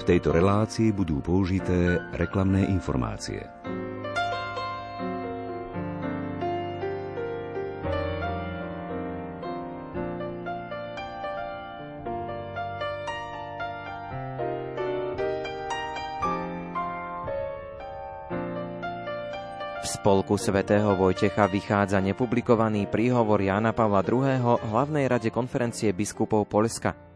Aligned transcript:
V 0.00 0.08
tejto 0.08 0.32
relácii 0.32 0.96
budú 0.96 1.20
použité 1.20 2.00
reklamné 2.16 2.64
informácie. 2.72 3.44
spolku 20.00 20.40
svätého 20.40 20.96
Vojtecha 20.96 21.44
vychádza 21.44 22.00
nepublikovaný 22.00 22.88
príhovor 22.88 23.36
Jána 23.44 23.76
Pavla 23.76 24.00
II. 24.00 24.40
hlavnej 24.64 25.04
rade 25.04 25.28
konferencie 25.28 25.92
biskupov 25.92 26.48
Polska. 26.48 27.09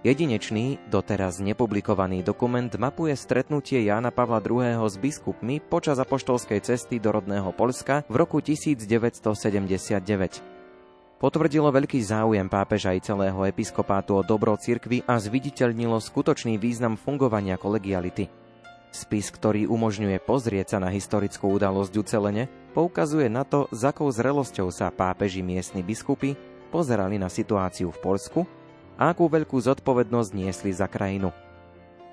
Jedinečný, 0.00 0.80
doteraz 0.88 1.44
nepublikovaný 1.44 2.24
dokument 2.24 2.72
mapuje 2.72 3.12
stretnutie 3.12 3.84
Jána 3.84 4.08
Pavla 4.08 4.40
II. 4.40 4.80
s 4.88 4.96
biskupmi 4.96 5.60
počas 5.60 6.00
apoštolskej 6.00 6.64
cesty 6.64 6.96
do 6.96 7.12
rodného 7.12 7.52
Polska 7.52 8.08
v 8.08 8.16
roku 8.16 8.40
1979. 8.40 10.00
Potvrdilo 11.20 11.68
veľký 11.68 12.00
záujem 12.00 12.48
pápeža 12.48 12.96
i 12.96 13.04
celého 13.04 13.44
episkopátu 13.44 14.16
o 14.16 14.24
dobro 14.24 14.56
cirkvy 14.56 15.04
a 15.04 15.20
zviditeľnilo 15.20 16.00
skutočný 16.00 16.56
význam 16.56 16.96
fungovania 16.96 17.60
kolegiality. 17.60 18.32
Spis, 18.96 19.28
ktorý 19.28 19.68
umožňuje 19.68 20.16
pozrieť 20.24 20.66
sa 20.72 20.78
na 20.80 20.88
historickú 20.88 21.52
udalosť 21.52 21.92
ucelene, 22.00 22.48
poukazuje 22.72 23.28
na 23.28 23.44
to, 23.44 23.68
s 23.68 23.84
akou 23.84 24.08
zrelosťou 24.08 24.72
sa 24.72 24.88
pápeži 24.88 25.44
miestni 25.44 25.84
biskupy 25.84 26.40
pozerali 26.72 27.20
na 27.20 27.28
situáciu 27.28 27.92
v 27.92 28.00
Polsku 28.00 28.59
a 29.00 29.16
akú 29.16 29.32
veľkú 29.32 29.56
zodpovednosť 29.56 30.30
niesli 30.36 30.76
za 30.76 30.84
krajinu. 30.84 31.32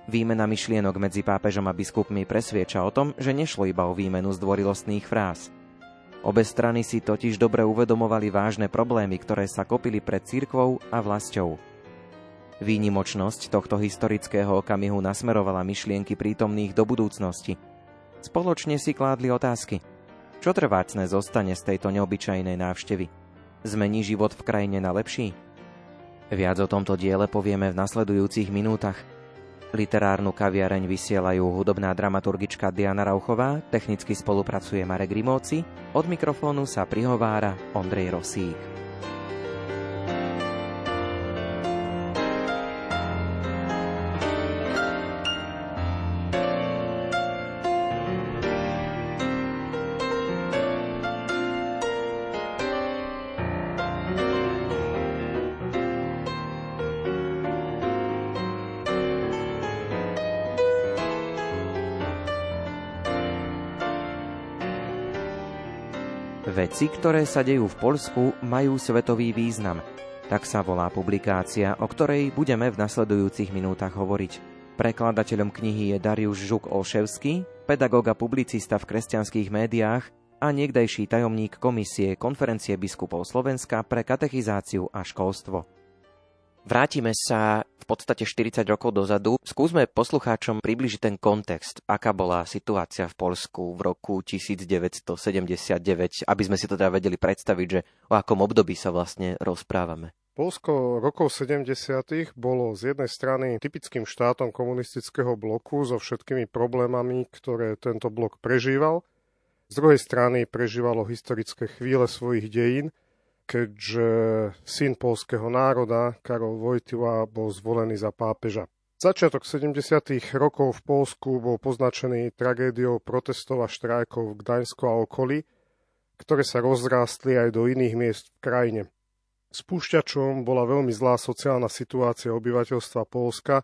Výmena 0.08 0.48
myšlienok 0.48 0.95
medzi 1.03 1.20
pápežom 1.20 1.67
a 1.67 1.75
biskupmi 1.75 2.23
presvieča 2.23 2.80
o 2.80 2.95
tom, 2.95 3.12
že 3.20 3.36
nešlo 3.36 3.67
iba 3.67 3.84
o 3.84 3.92
výmenu 3.92 4.31
zdvorilostných 4.31 5.03
fráz. 5.03 5.52
Obe 6.23 6.47
strany 6.47 6.88
si 6.88 7.03
totiž 7.03 7.36
dobre 7.36 7.67
uvedomovali 7.67 8.31
vážne 8.31 8.72
problémy, 8.72 9.20
ktoré 9.20 9.52
sa 9.52 9.67
kopili 9.67 10.00
pred 10.00 10.23
církvou 10.23 10.80
a 10.88 11.03
vlastou. 11.03 11.59
Výnimočnosť 12.64 13.52
tohto 13.52 13.75
historického 13.78 14.64
okamihu 14.64 14.97
nasmerovala 15.03 15.62
myšlienky 15.67 16.16
prítomných 16.16 16.72
do 16.72 16.88
budúcnosti. 16.88 17.59
Spoločne 18.23 18.81
si 18.81 18.97
kládli 18.97 19.30
otázky. 19.30 19.84
Čo 20.42 20.56
trvácne 20.56 21.06
zostane 21.06 21.53
z 21.53 21.67
tejto 21.67 21.94
neobyčajnej 21.94 22.58
návštevy? 22.58 23.06
Zmení 23.67 24.02
život 24.02 24.34
v 24.34 24.42
krajine 24.42 24.80
na 24.81 24.95
lepší? 24.95 25.36
Viac 26.28 26.59
o 26.59 26.67
tomto 26.67 27.00
diele 27.00 27.31
povieme 27.31 27.72
v 27.72 27.80
nasledujúcich 27.80 28.52
minútach. 28.52 29.00
Literárnu 29.72 30.31
kaviareň 30.31 30.88
vysielajú 30.88 31.44
hudobná 31.44 31.92
dramaturgička 31.92 32.72
Diana 32.72 33.03
Rauchová, 33.03 33.59
technicky 33.67 34.16
spolupracuje 34.16 34.84
Marek 34.88 35.11
Rimóci, 35.11 35.64
od 35.95 36.08
mikrofónu 36.08 36.64
sa 36.67 36.88
prihovára 36.88 37.56
Ondrej 37.75 38.16
Rosík. 38.16 38.77
Veci, 66.47 66.88
ktoré 66.88 67.28
sa 67.28 67.44
dejú 67.44 67.68
v 67.68 67.75
Polsku, 67.75 68.31
majú 68.40 68.80
svetový 68.80 69.35
význam. 69.35 69.84
Tak 70.31 70.47
sa 70.47 70.63
volá 70.63 70.88
publikácia, 70.88 71.75
o 71.75 71.84
ktorej 71.84 72.31
budeme 72.31 72.72
v 72.72 72.80
nasledujúcich 72.80 73.52
minútach 73.52 73.91
hovoriť. 73.91 74.40
Prekladateľom 74.80 75.52
knihy 75.52 75.91
je 75.91 75.97
Dariusz 76.00 76.40
Žuk-Olševský, 76.47 77.44
pedagóg 77.68 78.08
a 78.08 78.16
publicista 78.16 78.80
v 78.80 78.88
kresťanských 78.96 79.52
médiách 79.52 80.08
a 80.40 80.47
niekdajší 80.56 81.12
tajomník 81.12 81.59
komisie 81.59 82.16
Konferencie 82.16 82.79
biskupov 82.79 83.28
Slovenska 83.28 83.84
pre 83.84 84.08
katechizáciu 84.08 84.88
a 84.96 85.03
školstvo. 85.03 85.77
Vrátime 86.67 87.16
sa 87.16 87.63
v 87.63 87.85
podstate 87.88 88.28
40 88.28 88.67
rokov 88.67 88.91
dozadu. 88.91 89.39
Skúsme 89.39 89.88
poslucháčom 89.88 90.59
približiť 90.59 91.00
ten 91.00 91.16
kontext, 91.16 91.79
aká 91.88 92.11
bola 92.11 92.44
situácia 92.44 93.07
v 93.07 93.16
Polsku 93.16 93.72
v 93.72 93.88
roku 93.88 94.19
1979, 94.19 96.28
aby 96.28 96.44
sme 96.44 96.59
si 96.59 96.67
to 96.67 96.75
teda 96.75 96.91
vedeli 96.91 97.16
predstaviť, 97.16 97.67
že 97.72 97.88
o 98.11 98.19
akom 98.19 98.44
období 98.44 98.75
sa 98.75 98.91
vlastne 98.91 99.39
rozprávame. 99.39 100.11
Polsko 100.35 101.00
rokov 101.00 101.31
70. 101.39 102.35
bolo 102.35 102.75
z 102.75 102.91
jednej 102.91 103.07
strany 103.07 103.47
typickým 103.63 104.03
štátom 104.03 104.51
komunistického 104.51 105.39
bloku 105.39 105.88
so 105.88 105.95
všetkými 105.95 106.51
problémami, 106.51 107.31
ktoré 107.31 107.79
tento 107.79 108.11
blok 108.11 108.44
prežíval. 108.44 109.07
Z 109.72 109.79
druhej 109.79 110.03
strany 110.03 110.44
prežívalo 110.44 111.07
historické 111.07 111.72
chvíle 111.72 112.11
svojich 112.11 112.51
dejín, 112.51 112.91
keďže 113.47 114.09
syn 114.68 115.00
polského 115.00 115.47
národa, 115.47 116.19
Karol 116.19 116.59
Vojtila, 116.59 117.24
bol 117.25 117.47
zvolený 117.50 117.96
za 117.96 118.12
pápeža. 118.12 118.68
Začiatok 119.00 119.46
70. 119.47 119.78
rokov 120.35 120.81
v 120.81 120.81
Polsku 120.84 121.38
bol 121.40 121.56
poznačený 121.62 122.35
tragédiou 122.35 123.00
protestov 123.00 123.63
a 123.63 123.72
štrajkov 123.72 124.35
v 124.35 124.38
Gdaňsku 124.44 124.84
a 124.84 125.00
okolí, 125.06 125.46
ktoré 126.18 126.44
sa 126.44 126.59
rozrástli 126.59 127.38
aj 127.38 127.56
do 127.56 127.69
iných 127.69 127.96
miest 127.96 128.25
v 128.35 128.38
krajine. 128.41 128.81
Spúšťačom 129.53 130.44
bola 130.44 130.68
veľmi 130.68 130.91
zlá 130.91 131.16
sociálna 131.16 131.72
situácia 131.72 132.35
obyvateľstva 132.35 133.08
Polska, 133.08 133.64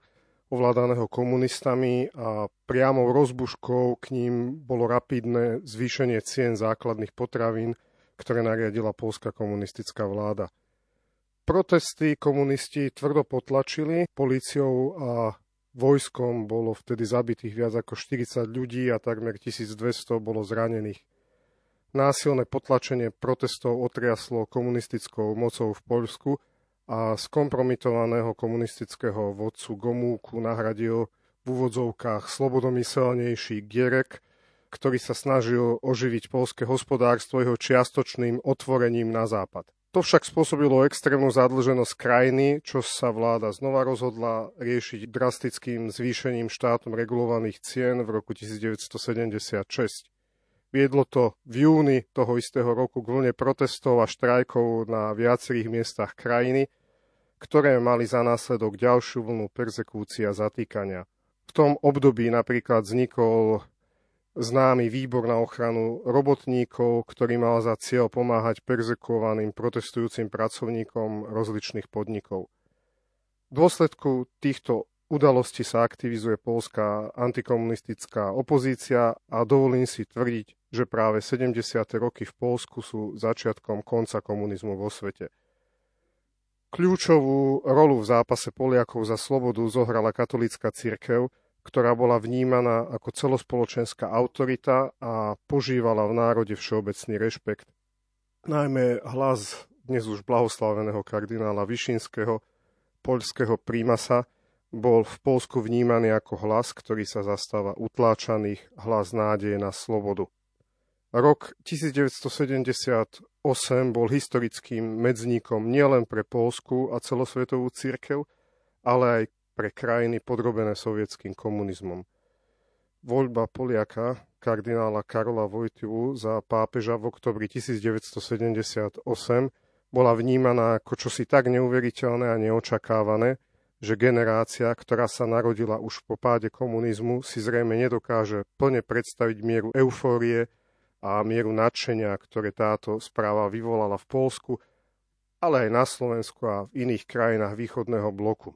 ovládaného 0.54 1.10
komunistami 1.10 2.14
a 2.14 2.46
priamo 2.70 3.10
rozbuškou 3.10 3.98
k 4.00 4.06
ním 4.14 4.54
bolo 4.54 4.86
rapidné 4.86 5.66
zvýšenie 5.66 6.22
cien 6.22 6.54
základných 6.54 7.10
potravín 7.12 7.74
ktoré 8.24 8.40
nariadila 8.40 8.96
polská 8.96 9.36
komunistická 9.36 10.08
vláda. 10.08 10.48
Protesty 11.44 12.16
komunisti 12.16 12.88
tvrdo 12.88 13.28
potlačili, 13.28 14.08
políciou 14.16 14.96
a 14.96 15.12
vojskom 15.76 16.48
bolo 16.48 16.72
vtedy 16.72 17.04
zabitých 17.04 17.52
viac 17.52 17.74
ako 17.84 18.00
40 18.00 18.48
ľudí 18.48 18.88
a 18.88 19.02
takmer 19.04 19.36
1200 19.36 20.24
bolo 20.24 20.40
zranených. 20.48 21.04
Násilné 21.94 22.48
potlačenie 22.50 23.12
protestov 23.12 23.78
otriaslo 23.84 24.50
komunistickou 24.50 25.36
mocou 25.38 25.76
v 25.76 25.82
Poľsku 25.84 26.32
a 26.90 27.20
skompromitovaného 27.20 28.34
komunistického 28.34 29.36
vodcu 29.36 29.78
Gomúku 29.78 30.40
nahradil 30.42 31.12
v 31.44 31.48
úvodzovkách 31.48 32.32
slobodomyselnejší 32.32 33.68
Gierek, 33.68 34.24
ktorý 34.74 34.98
sa 34.98 35.14
snažil 35.14 35.78
oživiť 35.86 36.34
polské 36.34 36.66
hospodárstvo 36.66 37.46
jeho 37.46 37.54
čiastočným 37.54 38.42
otvorením 38.42 39.14
na 39.14 39.30
západ. 39.30 39.70
To 39.94 40.02
však 40.02 40.26
spôsobilo 40.26 40.90
extrémnu 40.90 41.30
zadlženosť 41.30 41.94
krajiny, 41.94 42.66
čo 42.66 42.82
sa 42.82 43.14
vláda 43.14 43.54
znova 43.54 43.86
rozhodla 43.86 44.50
riešiť 44.58 45.06
drastickým 45.06 45.94
zvýšením 45.94 46.50
štátom 46.50 46.98
regulovaných 46.98 47.62
cien 47.62 48.02
v 48.02 48.10
roku 48.10 48.34
1976. 48.34 50.10
Viedlo 50.74 51.06
to 51.06 51.38
v 51.46 51.70
júni 51.70 52.10
toho 52.10 52.42
istého 52.42 52.74
roku 52.74 53.06
k 53.06 53.14
vlne 53.14 53.32
protestov 53.38 54.02
a 54.02 54.10
štrajkov 54.10 54.90
na 54.90 55.14
viacerých 55.14 55.70
miestach 55.70 56.18
krajiny, 56.18 56.74
ktoré 57.38 57.78
mali 57.78 58.10
za 58.10 58.26
následok 58.26 58.82
ďalšiu 58.82 59.30
vlnu 59.30 59.54
persekúcia 59.54 60.34
a 60.34 60.34
zatýkania. 60.34 61.06
V 61.46 61.52
tom 61.54 61.78
období 61.86 62.34
napríklad 62.34 62.82
vznikol 62.82 63.62
známy 64.34 64.90
výbor 64.90 65.30
na 65.30 65.38
ochranu 65.38 66.02
robotníkov, 66.06 67.06
ktorý 67.06 67.38
mal 67.38 67.62
za 67.62 67.78
cieľ 67.78 68.10
pomáhať 68.10 68.66
perzekovaným 68.66 69.54
protestujúcim 69.54 70.30
pracovníkom 70.30 71.30
rozličných 71.30 71.88
podnikov. 71.90 72.50
V 73.54 73.62
dôsledku 73.62 74.26
týchto 74.42 74.90
udalostí 75.14 75.62
sa 75.62 75.86
aktivizuje 75.86 76.42
polská 76.42 77.14
antikomunistická 77.14 78.34
opozícia 78.34 79.14
a 79.30 79.38
dovolím 79.46 79.86
si 79.86 80.10
tvrdiť, 80.10 80.74
že 80.74 80.90
práve 80.90 81.22
70. 81.22 81.62
roky 82.02 82.26
v 82.26 82.34
Polsku 82.34 82.82
sú 82.82 83.14
začiatkom 83.14 83.86
konca 83.86 84.26
komunizmu 84.26 84.74
vo 84.74 84.90
svete. 84.90 85.30
Kľúčovú 86.74 87.62
rolu 87.70 88.02
v 88.02 88.10
zápase 88.10 88.50
Poliakov 88.50 89.06
za 89.06 89.14
slobodu 89.14 89.62
zohrala 89.70 90.10
katolická 90.10 90.74
cirkev, 90.74 91.30
ktorá 91.64 91.96
bola 91.96 92.20
vnímaná 92.20 92.84
ako 92.92 93.10
celospoločenská 93.16 94.12
autorita 94.12 94.92
a 95.00 95.40
požívala 95.48 96.06
v 96.12 96.14
národe 96.20 96.56
všeobecný 96.60 97.16
rešpekt. 97.16 97.68
Najmä 98.44 99.00
hlas 99.08 99.68
dnes 99.84 100.08
už 100.08 100.24
blahoslaveného 100.24 101.04
kardinála 101.04 101.68
Višinského, 101.68 102.40
poľského 103.04 103.60
prímasa, 103.60 104.28
bol 104.74 105.06
v 105.06 105.16
Polsku 105.22 105.60
vnímaný 105.62 106.10
ako 106.16 106.48
hlas, 106.48 106.74
ktorý 106.74 107.06
sa 107.06 107.22
zastáva 107.22 107.78
utláčaných, 107.78 108.64
hlas 108.80 109.14
nádeje 109.14 109.60
na 109.60 109.70
slobodu. 109.70 110.26
Rok 111.14 111.54
1978 111.62 113.22
bol 113.94 114.08
historickým 114.10 114.98
medzníkom 114.98 115.70
nielen 115.70 116.10
pre 116.10 116.26
Polsku 116.26 116.90
a 116.90 116.98
celosvetovú 116.98 117.70
církev, 117.70 118.26
ale 118.82 119.06
aj 119.06 119.24
pre 119.54 119.70
krajiny 119.70 120.20
podrobené 120.20 120.74
sovietským 120.74 121.38
komunizmom. 121.38 122.04
Voľba 123.04 123.46
Poliaka, 123.48 124.26
kardinála 124.44 125.06
Karola 125.08 125.48
Vojtilu 125.48 126.18
za 126.18 126.44
pápeža 126.44 127.00
v 127.00 127.14
oktobri 127.14 127.48
1978 127.48 129.06
bola 129.94 130.12
vnímaná 130.18 130.82
ako 130.82 130.94
čosi 130.98 131.30
tak 131.30 131.54
neuveriteľné 131.54 132.34
a 132.34 132.42
neočakávané, 132.42 133.38
že 133.84 134.00
generácia, 134.00 134.72
ktorá 134.72 135.12
sa 135.12 135.28
narodila 135.28 135.78
už 135.78 136.02
po 136.08 136.16
páde 136.16 136.48
komunizmu, 136.48 137.22
si 137.22 137.44
zrejme 137.44 137.76
nedokáže 137.76 138.48
plne 138.56 138.80
predstaviť 138.80 139.38
mieru 139.44 139.70
eufórie 139.76 140.48
a 141.04 141.20
mieru 141.28 141.52
nadšenia, 141.52 142.16
ktoré 142.16 142.56
táto 142.56 142.98
správa 143.04 143.52
vyvolala 143.52 144.00
v 144.00 144.08
Polsku, 144.08 144.52
ale 145.44 145.68
aj 145.68 145.70
na 145.76 145.84
Slovensku 145.84 146.42
a 146.48 146.58
v 146.72 146.88
iných 146.88 147.04
krajinách 147.04 147.60
východného 147.60 148.08
bloku. 148.16 148.56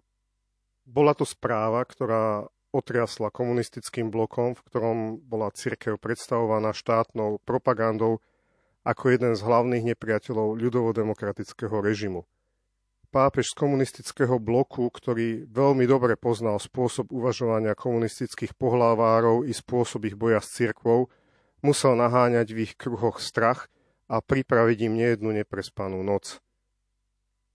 Bola 0.88 1.12
to 1.12 1.28
správa, 1.28 1.84
ktorá 1.84 2.48
otriasla 2.72 3.28
komunistickým 3.28 4.08
blokom, 4.08 4.56
v 4.56 4.64
ktorom 4.72 4.98
bola 5.20 5.52
cirkev 5.52 6.00
predstavovaná 6.00 6.72
štátnou 6.72 7.44
propagandou 7.44 8.24
ako 8.88 9.12
jeden 9.12 9.36
z 9.36 9.44
hlavných 9.44 9.84
nepriateľov 9.84 10.56
ľudovodemokratického 10.56 11.84
režimu. 11.84 12.24
Pápež 13.12 13.52
z 13.52 13.60
komunistického 13.60 14.40
bloku, 14.40 14.88
ktorý 14.88 15.48
veľmi 15.52 15.84
dobre 15.84 16.16
poznal 16.16 16.60
spôsob 16.60 17.12
uvažovania 17.12 17.76
komunistických 17.76 18.56
pohlavárov 18.56 19.44
i 19.44 19.52
spôsob 19.52 20.08
ich 20.08 20.16
boja 20.16 20.40
s 20.40 20.56
cirkvou, 20.56 21.12
musel 21.60 22.00
naháňať 22.00 22.48
v 22.56 22.64
ich 22.64 22.74
kruhoch 22.80 23.20
strach 23.20 23.68
a 24.08 24.24
pripraviť 24.24 24.88
im 24.88 24.94
nejednu 24.96 25.36
neprespanú 25.36 26.00
noc. 26.00 26.40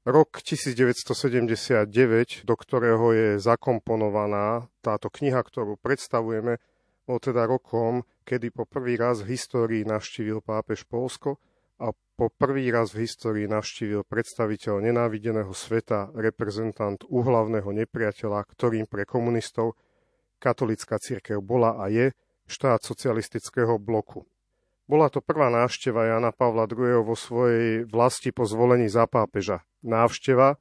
Rok 0.02 0.42
1979, 0.42 2.42
do 2.42 2.54
ktorého 2.58 3.14
je 3.14 3.28
zakomponovaná 3.38 4.66
táto 4.82 5.06
kniha, 5.06 5.38
ktorú 5.38 5.78
predstavujeme, 5.78 6.58
bol 7.06 7.22
teda 7.22 7.46
rokom, 7.46 8.02
kedy 8.26 8.50
po 8.50 8.66
prvý 8.66 8.98
raz 8.98 9.22
v 9.22 9.38
histórii 9.38 9.86
navštívil 9.86 10.42
pápež 10.42 10.82
Polsko 10.90 11.38
a 11.78 11.94
po 11.94 12.34
prvý 12.34 12.74
raz 12.74 12.90
v 12.90 13.06
histórii 13.06 13.46
navštívil 13.46 14.02
predstaviteľ 14.02 14.90
nenávideného 14.90 15.54
sveta, 15.54 16.10
reprezentant 16.18 16.98
úhlavného 17.06 17.70
nepriateľa, 17.70 18.42
ktorým 18.58 18.90
pre 18.90 19.06
komunistov 19.06 19.78
katolická 20.42 20.98
církev 20.98 21.38
bola 21.38 21.78
a 21.78 21.86
je 21.86 22.10
štát 22.50 22.82
socialistického 22.82 23.78
bloku. 23.78 24.26
Bola 24.92 25.08
to 25.08 25.24
prvá 25.24 25.48
návšteva 25.48 26.04
Jana 26.04 26.36
Pavla 26.36 26.68
II. 26.68 27.00
vo 27.00 27.16
svojej 27.16 27.88
vlasti 27.88 28.28
po 28.28 28.44
zvolení 28.44 28.92
za 28.92 29.08
pápeža. 29.08 29.64
Návšteva, 29.80 30.60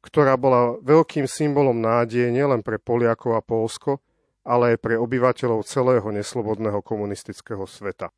ktorá 0.00 0.40
bola 0.40 0.80
veľkým 0.80 1.28
symbolom 1.28 1.76
nádeje 1.76 2.32
nielen 2.32 2.64
pre 2.64 2.80
Poliakov 2.80 3.36
a 3.36 3.44
Polsko, 3.44 4.00
ale 4.48 4.72
aj 4.72 4.76
pre 4.80 4.96
obyvateľov 4.96 5.68
celého 5.68 6.08
neslobodného 6.08 6.80
komunistického 6.80 7.68
sveta. 7.68 8.08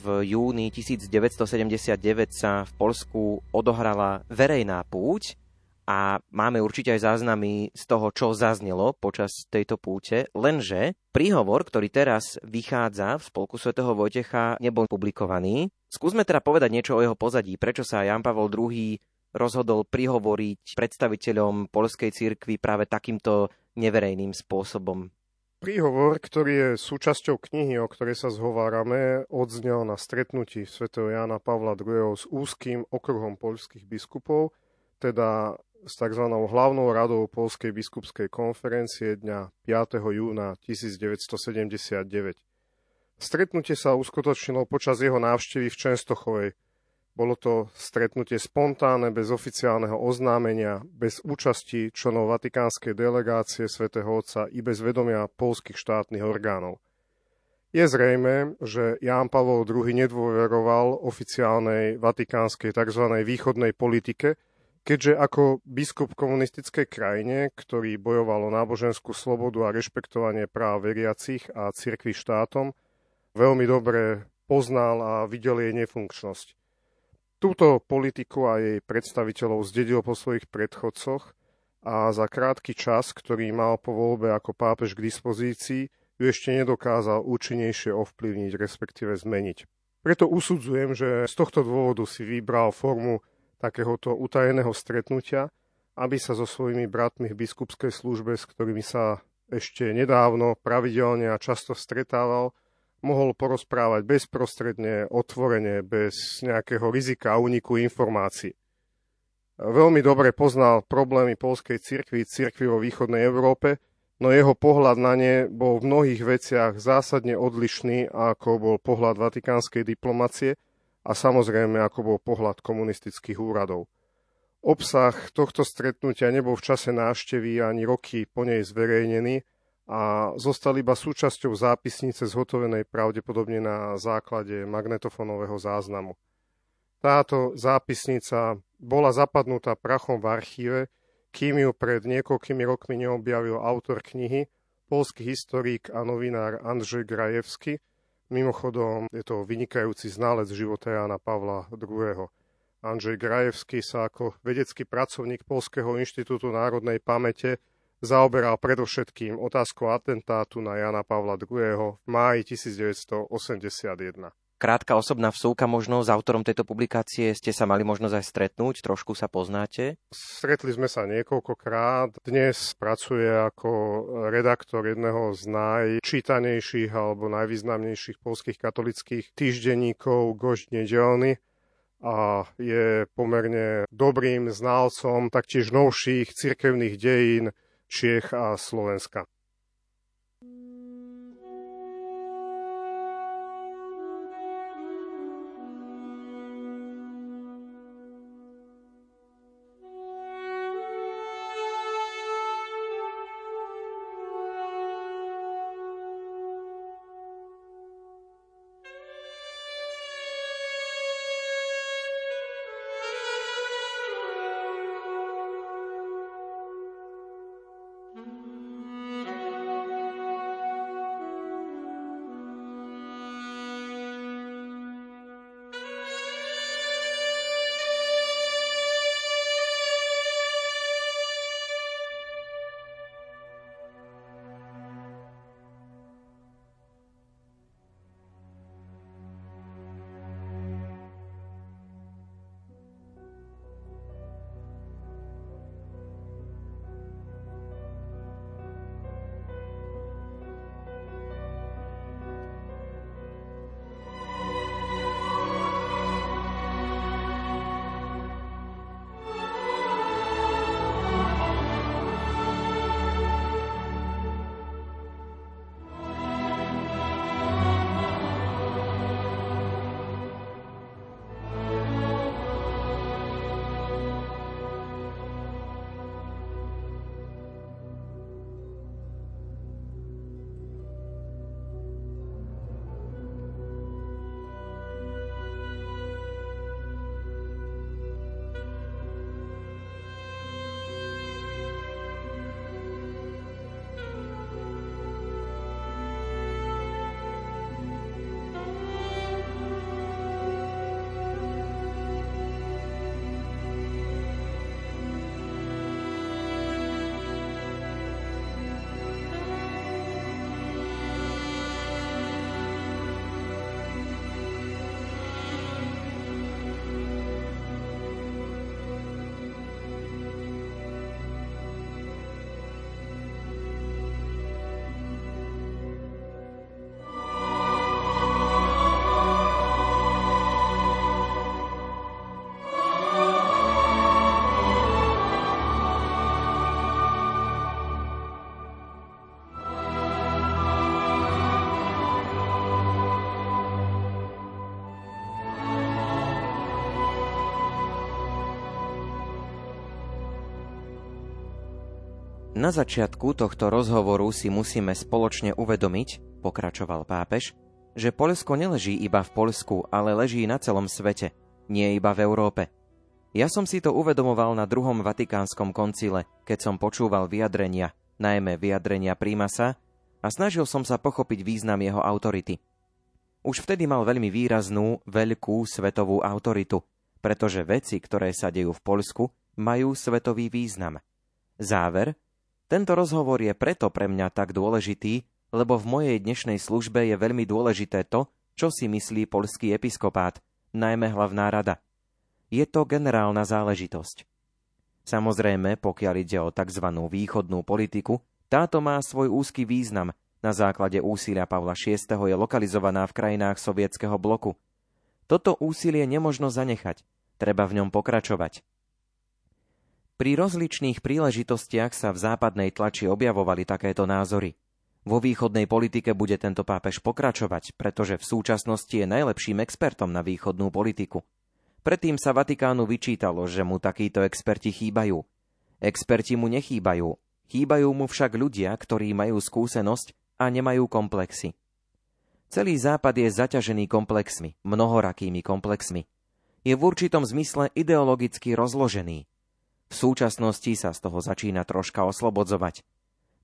V 0.00 0.32
júni 0.32 0.72
1979 0.72 2.32
sa 2.32 2.64
v 2.64 2.72
Polsku 2.80 3.44
odohrala 3.52 4.24
verejná 4.32 4.80
púť 4.88 5.36
a 5.84 6.22
máme 6.30 6.62
určite 6.62 6.94
aj 6.94 7.02
záznamy 7.02 7.74
z 7.74 7.82
toho, 7.84 8.14
čo 8.14 8.32
zaznelo 8.32 8.96
počas 8.96 9.44
tejto 9.50 9.76
púte, 9.76 10.30
lenže 10.32 10.94
príhovor, 11.10 11.66
ktorý 11.66 11.90
teraz 11.90 12.40
vychádza 12.46 13.20
v 13.20 13.26
spolku 13.26 13.58
svätého 13.58 13.92
Vojtecha, 13.92 14.54
nebol 14.62 14.86
publikovaný. 14.86 15.68
Skúsme 15.90 16.22
teda 16.22 16.40
povedať 16.40 16.70
niečo 16.70 16.94
o 16.96 17.02
jeho 17.02 17.18
pozadí, 17.18 17.58
prečo 17.58 17.82
sa 17.82 18.06
Jan 18.06 18.22
Pavol 18.22 18.48
II 18.48 18.96
rozhodol 19.34 19.86
prihovoriť 19.86 20.74
predstaviteľom 20.74 21.70
polskej 21.70 22.10
cirkvi 22.10 22.58
práve 22.58 22.86
takýmto 22.86 23.50
neverejným 23.78 24.34
spôsobom. 24.34 25.10
Príhovor, 25.60 26.16
ktorý 26.16 26.52
je 26.56 26.70
súčasťou 26.80 27.36
knihy, 27.36 27.76
o 27.76 27.84
ktorej 27.84 28.16
sa 28.16 28.32
zhovárame, 28.32 29.28
odznel 29.28 29.84
na 29.84 30.00
stretnutí 30.00 30.64
svätého 30.64 31.12
Jana 31.12 31.36
Pavla 31.36 31.76
II. 31.76 32.16
s 32.16 32.24
úzkým 32.32 32.88
okruhom 32.88 33.36
poľských 33.36 33.84
biskupov, 33.84 34.56
teda 35.04 35.60
s 35.84 36.00
tzv. 36.00 36.24
hlavnou 36.32 36.88
radou 36.96 37.28
Polskej 37.28 37.76
biskupskej 37.76 38.32
konferencie 38.32 39.20
dňa 39.20 39.52
5. 39.68 40.00
júna 40.00 40.56
1979. 40.64 42.08
Stretnutie 43.20 43.76
sa 43.76 44.00
uskutočnilo 44.00 44.64
počas 44.64 45.04
jeho 45.04 45.20
návštevy 45.20 45.68
v 45.68 45.76
Čenstochovej, 45.76 46.48
bolo 47.20 47.36
to 47.36 47.68
stretnutie 47.76 48.40
spontánne, 48.40 49.12
bez 49.12 49.28
oficiálneho 49.28 49.92
oznámenia, 49.92 50.80
bez 50.88 51.20
účasti 51.20 51.92
členov 51.92 52.32
Vatikánskej 52.32 52.96
delegácie 52.96 53.68
svätého 53.68 54.08
Otca 54.08 54.48
i 54.48 54.64
bez 54.64 54.80
vedomia 54.80 55.28
polských 55.28 55.76
štátnych 55.76 56.24
orgánov. 56.24 56.80
Je 57.76 57.84
zrejme, 57.84 58.56
že 58.64 58.96
Ján 59.04 59.28
Pavol 59.28 59.68
II 59.68 59.84
nedôveroval 59.84 60.96
oficiálnej 61.04 62.00
vatikánskej 62.00 62.72
tzv. 62.72 63.04
východnej 63.20 63.76
politike, 63.76 64.40
keďže 64.82 65.20
ako 65.20 65.60
biskup 65.68 66.16
komunistickej 66.16 66.88
krajine, 66.88 67.52
ktorý 67.52 68.00
bojoval 68.00 68.48
o 68.48 68.54
náboženskú 68.56 69.12
slobodu 69.12 69.68
a 69.68 69.74
rešpektovanie 69.76 70.48
práv 70.48 70.88
veriacich 70.88 71.46
a 71.52 71.68
cirkvi 71.70 72.16
štátom, 72.16 72.72
veľmi 73.36 73.68
dobre 73.68 74.24
poznal 74.50 74.96
a 75.04 75.12
videl 75.30 75.62
jej 75.62 75.76
nefunkčnosť. 75.76 76.59
Túto 77.40 77.80
politiku 77.80 78.52
a 78.52 78.60
jej 78.60 78.78
predstaviteľov 78.84 79.64
zdedil 79.64 80.04
po 80.04 80.12
svojich 80.12 80.44
predchodcoch 80.52 81.32
a 81.80 82.12
za 82.12 82.28
krátky 82.28 82.76
čas, 82.76 83.16
ktorý 83.16 83.48
mal 83.56 83.80
po 83.80 83.96
voľbe 83.96 84.28
ako 84.36 84.52
pápež 84.52 84.92
k 84.92 85.08
dispozícii, 85.08 85.88
ju 86.20 86.24
ešte 86.28 86.52
nedokázal 86.52 87.24
účinnejšie 87.24 87.96
ovplyvniť, 87.96 88.52
respektíve 88.60 89.16
zmeniť. 89.16 89.64
Preto 90.04 90.28
usudzujem, 90.28 90.92
že 90.92 91.24
z 91.24 91.32
tohto 91.32 91.64
dôvodu 91.64 92.04
si 92.04 92.28
vybral 92.28 92.76
formu 92.76 93.24
takéhoto 93.56 94.12
utajeného 94.12 94.76
stretnutia, 94.76 95.48
aby 95.96 96.20
sa 96.20 96.36
so 96.36 96.44
svojimi 96.44 96.84
bratmi 96.92 97.32
v 97.32 97.40
biskupskej 97.40 97.88
službe, 97.88 98.36
s 98.36 98.44
ktorými 98.44 98.84
sa 98.84 99.24
ešte 99.48 99.96
nedávno 99.96 100.60
pravidelne 100.60 101.32
a 101.32 101.40
často 101.40 101.72
stretával, 101.72 102.52
mohol 103.00 103.32
porozprávať 103.32 104.04
bezprostredne, 104.04 105.08
otvorene, 105.08 105.80
bez 105.84 106.44
nejakého 106.44 106.88
rizika 106.92 107.36
úniku 107.40 107.80
informácií. 107.80 108.52
Veľmi 109.60 110.00
dobre 110.00 110.32
poznal 110.32 110.80
problémy 110.88 111.36
polskej 111.36 111.76
cirkvi, 111.84 112.24
cirkvi 112.24 112.64
vo 112.64 112.80
východnej 112.80 113.28
Európe, 113.28 113.76
no 114.16 114.32
jeho 114.32 114.56
pohľad 114.56 114.96
na 114.96 115.12
ne 115.16 115.34
bol 115.52 115.80
v 115.80 115.88
mnohých 115.88 116.22
veciach 116.24 116.72
zásadne 116.80 117.36
odlišný, 117.36 118.08
ako 118.08 118.48
bol 118.56 118.76
pohľad 118.80 119.20
vatikánskej 119.20 119.84
diplomacie 119.84 120.56
a 121.04 121.12
samozrejme 121.12 121.76
ako 121.80 122.00
bol 122.04 122.18
pohľad 122.20 122.64
komunistických 122.64 123.36
úradov. 123.36 123.88
Obsah 124.60 125.16
tohto 125.32 125.64
stretnutia 125.64 126.28
nebol 126.28 126.52
v 126.56 126.64
čase 126.64 126.92
návštevy 126.92 127.64
ani 127.64 127.88
roky 127.88 128.28
po 128.28 128.44
nej 128.44 128.60
zverejnený, 128.60 129.40
a 129.90 130.30
zostal 130.38 130.78
iba 130.78 130.94
súčasťou 130.94 131.50
zápisnice 131.50 132.22
zhotovenej 132.22 132.86
pravdepodobne 132.86 133.58
na 133.58 133.98
základe 133.98 134.62
magnetofónového 134.62 135.58
záznamu. 135.58 136.14
Táto 137.02 137.58
zápisnica 137.58 138.62
bola 138.78 139.10
zapadnutá 139.10 139.74
prachom 139.74 140.22
v 140.22 140.30
archíve, 140.30 140.80
kým 141.34 141.58
ju 141.58 141.70
pred 141.74 142.06
niekoľkými 142.06 142.62
rokmi 142.62 143.02
neobjavil 143.02 143.58
autor 143.58 143.98
knihy, 143.98 144.46
polský 144.86 145.26
historik 145.26 145.90
a 145.90 146.06
novinár 146.06 146.62
Andrzej 146.62 147.02
Grajevsky. 147.02 147.82
Mimochodom, 148.30 149.10
je 149.10 149.26
to 149.26 149.42
vynikajúci 149.42 150.06
znalec 150.06 150.46
života 150.54 150.94
Jana 150.94 151.18
Pavla 151.18 151.66
II. 151.74 152.30
Andrzej 152.86 153.18
Grajevsky 153.18 153.82
sa 153.82 154.06
ako 154.06 154.38
vedecký 154.46 154.86
pracovník 154.86 155.42
Polského 155.42 155.98
inštitútu 155.98 156.54
národnej 156.54 157.02
pamäte 157.02 157.58
zaoberal 158.00 158.56
predovšetkým 158.56 159.36
otázkou 159.36 159.92
atentátu 159.92 160.64
na 160.64 160.76
Jana 160.76 161.04
Pavla 161.04 161.36
II. 161.36 161.96
v 162.00 162.08
máji 162.08 162.56
1981. 162.56 164.32
Krátka 164.60 164.92
osobná 164.92 165.32
vsúka 165.32 165.64
možno 165.64 166.04
s 166.04 166.12
autorom 166.12 166.44
tejto 166.44 166.68
publikácie 166.68 167.32
ste 167.32 167.48
sa 167.48 167.64
mali 167.64 167.80
možnosť 167.80 168.12
aj 168.12 168.24
stretnúť, 168.28 168.84
trošku 168.84 169.16
sa 169.16 169.24
poznáte? 169.24 169.96
Stretli 170.12 170.76
sme 170.76 170.84
sa 170.84 171.08
niekoľkokrát. 171.08 172.20
Dnes 172.20 172.76
pracuje 172.76 173.24
ako 173.24 173.72
redaktor 174.28 174.84
jedného 174.84 175.32
z 175.32 175.48
najčítanejších 175.48 176.92
alebo 176.92 177.32
najvýznamnejších 177.32 178.20
polských 178.20 178.60
katolických 178.60 179.32
týždenníkov 179.32 180.36
Gošť 180.36 180.76
nedelny 180.76 181.40
a 182.04 182.44
je 182.60 183.08
pomerne 183.16 183.88
dobrým 183.88 184.52
znalcom 184.52 185.32
taktiež 185.32 185.72
novších 185.72 186.36
cirkevných 186.36 187.00
dejín 187.00 187.56
Čiech 187.90 188.34
a 188.34 188.56
Slovenska. 188.56 189.24
Na 352.60 352.68
začiatku 352.68 353.32
tohto 353.32 353.72
rozhovoru 353.72 354.28
si 354.36 354.52
musíme 354.52 354.92
spoločne 354.92 355.56
uvedomiť, 355.56 356.44
pokračoval 356.44 357.08
pápež, 357.08 357.56
že 357.96 358.12
Polsko 358.12 358.52
neleží 358.52 359.00
iba 359.00 359.24
v 359.24 359.32
Polsku, 359.32 359.88
ale 359.88 360.12
leží 360.12 360.44
na 360.44 360.60
celom 360.60 360.84
svete, 360.84 361.32
nie 361.72 361.96
iba 361.96 362.12
v 362.12 362.20
Európe. 362.20 362.68
Ja 363.32 363.48
som 363.48 363.64
si 363.64 363.80
to 363.80 363.96
uvedomoval 363.96 364.52
na 364.52 364.68
druhom 364.68 365.00
Vatikánskom 365.00 365.72
koncile, 365.72 366.28
keď 366.44 366.58
som 366.60 366.76
počúval 366.76 367.32
vyjadrenia, 367.32 367.96
najmä 368.20 368.60
vyjadrenia 368.60 369.16
Prímasa, 369.16 369.80
a 370.20 370.28
snažil 370.28 370.68
som 370.68 370.84
sa 370.84 371.00
pochopiť 371.00 371.40
význam 371.40 371.80
jeho 371.80 372.04
autority. 372.04 372.60
Už 373.40 373.64
vtedy 373.64 373.88
mal 373.88 374.04
veľmi 374.04 374.28
výraznú, 374.28 375.00
veľkú 375.08 375.64
svetovú 375.64 376.20
autoritu, 376.20 376.84
pretože 377.24 377.64
veci, 377.64 377.96
ktoré 377.96 378.36
sa 378.36 378.52
dejú 378.52 378.76
v 378.76 378.84
Polsku, 378.84 379.32
majú 379.56 379.96
svetový 379.96 380.52
význam. 380.52 381.00
Záver, 381.56 382.20
tento 382.70 382.94
rozhovor 382.94 383.42
je 383.42 383.50
preto 383.50 383.90
pre 383.90 384.06
mňa 384.06 384.30
tak 384.30 384.54
dôležitý, 384.54 385.26
lebo 385.50 385.74
v 385.74 385.90
mojej 385.90 386.18
dnešnej 386.22 386.62
službe 386.62 387.02
je 387.02 387.18
veľmi 387.18 387.42
dôležité 387.42 388.06
to, 388.06 388.30
čo 388.54 388.70
si 388.70 388.86
myslí 388.86 389.26
polský 389.26 389.74
episkopát, 389.74 390.38
najmä 390.70 391.10
hlavná 391.10 391.50
rada. 391.50 391.82
Je 392.46 392.62
to 392.70 392.86
generálna 392.86 393.42
záležitosť. 393.42 394.22
Samozrejme, 395.02 395.82
pokiaľ 395.82 396.14
ide 396.22 396.38
o 396.38 396.54
tzv. 396.54 396.86
východnú 397.10 397.66
politiku, 397.66 398.22
táto 398.46 398.78
má 398.78 399.02
svoj 399.02 399.26
úzky 399.26 399.66
význam. 399.66 400.14
Na 400.38 400.54
základe 400.54 401.02
úsilia 401.02 401.50
Pavla 401.50 401.74
VI. 401.74 401.98
je 402.06 402.36
lokalizovaná 402.38 403.04
v 403.10 403.16
krajinách 403.18 403.58
sovietského 403.58 404.14
bloku. 404.14 404.54
Toto 405.26 405.58
úsilie 405.58 406.06
nemožno 406.06 406.54
zanechať. 406.54 407.02
Treba 407.36 407.66
v 407.66 407.82
ňom 407.82 407.88
pokračovať. 407.90 408.62
Pri 410.20 410.36
rozličných 410.36 411.00
príležitostiach 411.00 411.96
sa 411.96 412.12
v 412.12 412.20
západnej 412.20 412.76
tlači 412.76 413.08
objavovali 413.08 413.64
takéto 413.64 414.04
názory. 414.04 414.52
Vo 415.08 415.16
východnej 415.16 415.64
politike 415.64 416.12
bude 416.12 416.36
tento 416.36 416.60
pápež 416.60 417.00
pokračovať, 417.00 417.72
pretože 417.72 418.20
v 418.20 418.28
súčasnosti 418.28 418.92
je 418.92 419.08
najlepším 419.08 419.64
expertom 419.64 420.12
na 420.12 420.20
východnú 420.20 420.68
politiku. 420.68 421.24
Predtým 421.80 422.20
sa 422.20 422.36
Vatikánu 422.36 422.84
vyčítalo, 422.84 423.48
že 423.48 423.64
mu 423.64 423.80
takíto 423.80 424.20
experti 424.20 424.68
chýbajú. 424.76 425.24
Experti 425.80 426.36
mu 426.36 426.52
nechýbajú, 426.52 427.16
chýbajú 427.48 427.88
mu 427.88 428.04
však 428.04 428.36
ľudia, 428.36 428.76
ktorí 428.76 429.16
majú 429.16 429.40
skúsenosť 429.40 430.36
a 430.36 430.52
nemajú 430.52 430.84
komplexy. 430.84 431.56
Celý 432.52 432.76
západ 432.76 433.24
je 433.24 433.28
zaťažený 433.32 433.88
komplexmi, 433.88 434.52
mnohorakými 434.68 435.40
komplexmi. 435.40 436.04
Je 436.60 436.76
v 436.76 436.82
určitom 436.84 437.24
zmysle 437.24 437.72
ideologicky 437.72 438.52
rozložený– 438.52 439.24
v 439.90 439.94
súčasnosti 439.94 440.70
sa 440.78 440.94
z 440.94 441.02
toho 441.02 441.18
začína 441.18 441.66
troška 441.66 442.06
oslobodzovať. 442.06 442.86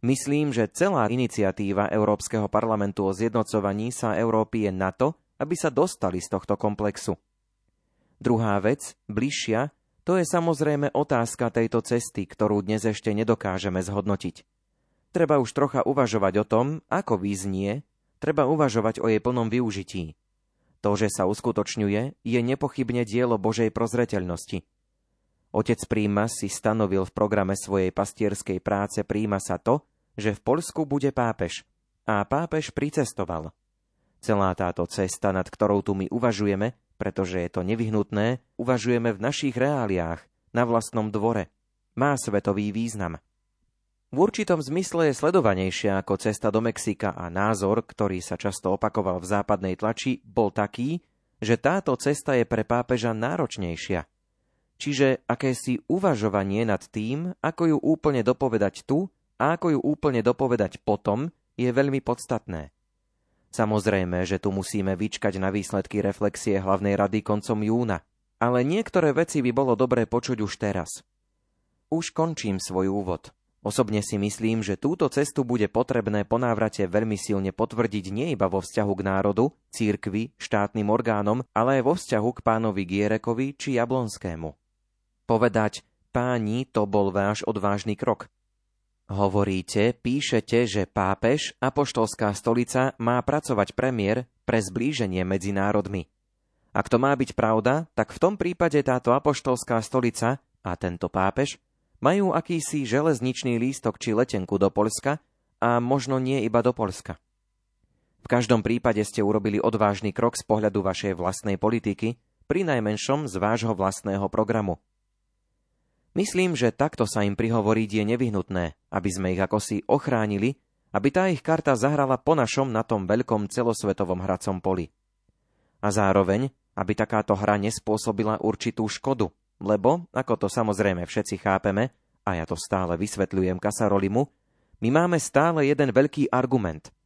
Myslím, 0.06 0.54
že 0.54 0.70
celá 0.70 1.10
iniciatíva 1.10 1.90
Európskeho 1.90 2.46
parlamentu 2.46 3.10
o 3.10 3.12
zjednocovaní 3.12 3.90
sa 3.90 4.14
Európy 4.14 4.70
je 4.70 4.72
na 4.72 4.94
to, 4.94 5.18
aby 5.42 5.58
sa 5.58 5.74
dostali 5.74 6.22
z 6.22 6.30
tohto 6.30 6.54
komplexu. 6.54 7.18
Druhá 8.22 8.62
vec, 8.62 8.94
bližšia, 9.10 9.74
to 10.06 10.14
je 10.16 10.24
samozrejme 10.24 10.94
otázka 10.94 11.50
tejto 11.50 11.82
cesty, 11.82 12.24
ktorú 12.24 12.62
dnes 12.62 12.86
ešte 12.86 13.10
nedokážeme 13.10 13.82
zhodnotiť. 13.82 14.46
Treba 15.10 15.42
už 15.42 15.50
trocha 15.50 15.82
uvažovať 15.82 16.34
o 16.40 16.44
tom, 16.46 16.66
ako 16.86 17.18
význie, 17.18 17.82
treba 18.22 18.46
uvažovať 18.46 19.02
o 19.02 19.10
jej 19.10 19.18
plnom 19.18 19.50
využití. 19.50 20.14
To, 20.84 20.94
že 20.94 21.10
sa 21.10 21.26
uskutočňuje, 21.26 22.22
je 22.22 22.40
nepochybne 22.40 23.02
dielo 23.02 23.34
Božej 23.34 23.74
prozreteľnosti– 23.74 24.62
Otec 25.54 25.78
Prímas 25.86 26.36
si 26.42 26.50
stanovil 26.50 27.06
v 27.06 27.14
programe 27.14 27.54
svojej 27.54 27.94
pastierskej 27.94 28.58
práce 28.58 29.00
Príma 29.06 29.38
sa 29.38 29.56
to, 29.56 29.86
že 30.18 30.34
v 30.34 30.40
Polsku 30.42 30.88
bude 30.88 31.12
pápež. 31.14 31.62
A 32.06 32.22
pápež 32.24 32.70
pricestoval. 32.70 33.52
Celá 34.22 34.54
táto 34.58 34.86
cesta, 34.88 35.30
nad 35.30 35.46
ktorou 35.46 35.84
tu 35.84 35.94
my 35.94 36.10
uvažujeme, 36.10 36.74
pretože 36.96 37.42
je 37.42 37.50
to 37.52 37.62
nevyhnutné, 37.62 38.40
uvažujeme 38.56 39.12
v 39.12 39.22
našich 39.22 39.54
reáliách, 39.54 40.24
na 40.56 40.62
vlastnom 40.64 41.12
dvore. 41.12 41.52
Má 41.94 42.16
svetový 42.16 42.72
význam. 42.72 43.20
V 44.14 44.16
určitom 44.22 44.62
zmysle 44.62 45.12
je 45.12 45.18
sledovanejšia 45.18 46.00
ako 46.00 46.16
cesta 46.16 46.48
do 46.48 46.64
Mexika 46.64 47.12
a 47.12 47.28
názor, 47.28 47.84
ktorý 47.84 48.22
sa 48.24 48.38
často 48.40 48.72
opakoval 48.72 49.20
v 49.20 49.28
západnej 49.28 49.74
tlači, 49.76 50.22
bol 50.24 50.54
taký, 50.54 51.02
že 51.42 51.60
táto 51.60 51.92
cesta 52.00 52.38
je 52.38 52.48
pre 52.48 52.64
pápeža 52.64 53.12
náročnejšia– 53.12 54.06
Čiže 54.76 55.24
akési 55.24 55.80
uvažovanie 55.88 56.68
nad 56.68 56.84
tým, 56.84 57.32
ako 57.40 57.62
ju 57.76 57.78
úplne 57.80 58.20
dopovedať 58.20 58.84
tu 58.84 59.08
a 59.40 59.56
ako 59.56 59.76
ju 59.76 59.80
úplne 59.80 60.20
dopovedať 60.20 60.84
potom, 60.84 61.32
je 61.56 61.72
veľmi 61.72 62.04
podstatné. 62.04 62.76
Samozrejme, 63.56 64.20
že 64.28 64.36
tu 64.36 64.52
musíme 64.52 64.92
vyčkať 64.92 65.40
na 65.40 65.48
výsledky 65.48 66.04
reflexie 66.04 66.60
hlavnej 66.60 66.92
rady 66.92 67.24
koncom 67.24 67.64
júna, 67.64 68.04
ale 68.36 68.60
niektoré 68.68 69.16
veci 69.16 69.40
by 69.40 69.52
bolo 69.56 69.72
dobré 69.72 70.04
počuť 70.04 70.44
už 70.44 70.52
teraz. 70.60 71.00
Už 71.88 72.12
končím 72.12 72.60
svoj 72.60 72.92
úvod. 72.92 73.32
Osobne 73.64 74.04
si 74.04 74.14
myslím, 74.20 74.62
že 74.62 74.78
túto 74.78 75.08
cestu 75.08 75.42
bude 75.42 75.66
potrebné 75.66 76.22
po 76.28 76.36
návrate 76.36 76.86
veľmi 76.86 77.16
silne 77.18 77.50
potvrdiť 77.50 78.14
nie 78.14 78.36
iba 78.36 78.46
vo 78.46 78.62
vzťahu 78.62 78.92
k 78.92 79.02
národu, 79.02 79.50
církvi, 79.72 80.36
štátnym 80.38 80.86
orgánom, 80.86 81.42
ale 81.56 81.80
aj 81.80 81.82
vo 81.82 81.94
vzťahu 81.98 82.28
k 82.30 82.44
pánovi 82.44 82.82
Gierekovi 82.86 83.56
či 83.58 83.80
Jablonskému. 83.80 84.65
Povedať, 85.26 85.82
páni, 86.14 86.64
to 86.70 86.86
bol 86.86 87.10
váš 87.10 87.42
odvážny 87.42 87.98
krok. 87.98 88.30
Hovoríte, 89.06 89.94
píšete, 89.94 90.66
že 90.66 90.82
pápež, 90.86 91.54
apoštolská 91.62 92.34
stolica, 92.34 92.94
má 92.98 93.18
pracovať 93.22 93.74
premiér 93.74 94.26
pre 94.42 94.58
zblíženie 94.58 95.22
medzi 95.22 95.54
národmi. 95.54 96.10
Ak 96.74 96.90
to 96.90 96.98
má 96.98 97.14
byť 97.14 97.34
pravda, 97.34 97.86
tak 97.94 98.10
v 98.14 98.22
tom 98.22 98.34
prípade 98.34 98.78
táto 98.82 99.14
apoštolská 99.14 99.78
stolica 99.82 100.42
a 100.62 100.70
tento 100.74 101.06
pápež 101.06 101.58
majú 102.02 102.34
akýsi 102.34 102.82
železničný 102.82 103.58
lístok 103.58 103.98
či 103.98 104.14
letenku 104.14 104.58
do 104.58 104.70
Polska 104.70 105.22
a 105.62 105.78
možno 105.78 106.18
nie 106.18 106.42
iba 106.44 106.60
do 106.60 106.74
Polska. 106.74 107.16
V 108.22 108.30
každom 108.30 108.66
prípade 108.66 109.02
ste 109.06 109.22
urobili 109.22 109.62
odvážny 109.62 110.10
krok 110.10 110.34
z 110.34 110.42
pohľadu 110.42 110.82
vašej 110.82 111.14
vlastnej 111.14 111.56
politiky, 111.56 112.18
pri 112.46 112.62
najmenšom 112.62 113.26
z 113.26 113.34
vášho 113.38 113.74
vlastného 113.74 114.26
programu. 114.30 114.78
Myslím, 116.16 116.56
že 116.56 116.72
takto 116.72 117.04
sa 117.04 117.28
im 117.28 117.36
prihovoriť 117.36 118.00
je 118.00 118.04
nevyhnutné, 118.16 118.64
aby 118.88 119.08
sme 119.12 119.36
ich 119.36 119.40
ako 119.44 119.60
si 119.60 119.84
ochránili, 119.84 120.56
aby 120.96 121.12
tá 121.12 121.28
ich 121.28 121.44
karta 121.44 121.76
zahrala 121.76 122.16
po 122.16 122.32
našom 122.32 122.72
na 122.72 122.80
tom 122.80 123.04
veľkom 123.04 123.52
celosvetovom 123.52 124.24
hracom 124.24 124.64
poli. 124.64 124.88
A 125.84 125.92
zároveň, 125.92 126.48
aby 126.72 126.96
takáto 126.96 127.36
hra 127.36 127.60
nespôsobila 127.60 128.40
určitú 128.40 128.88
škodu, 128.88 129.28
lebo, 129.60 130.08
ako 130.16 130.40
to 130.40 130.48
samozrejme 130.48 131.04
všetci 131.04 131.36
chápeme, 131.36 131.92
a 132.24 132.40
ja 132.40 132.48
to 132.48 132.56
stále 132.56 132.96
vysvetľujem 132.96 133.60
Kasarolimu, 133.60 134.24
my 134.80 134.88
máme 134.88 135.20
stále 135.20 135.68
jeden 135.68 135.92
veľký 135.92 136.32
argument. 136.32 136.96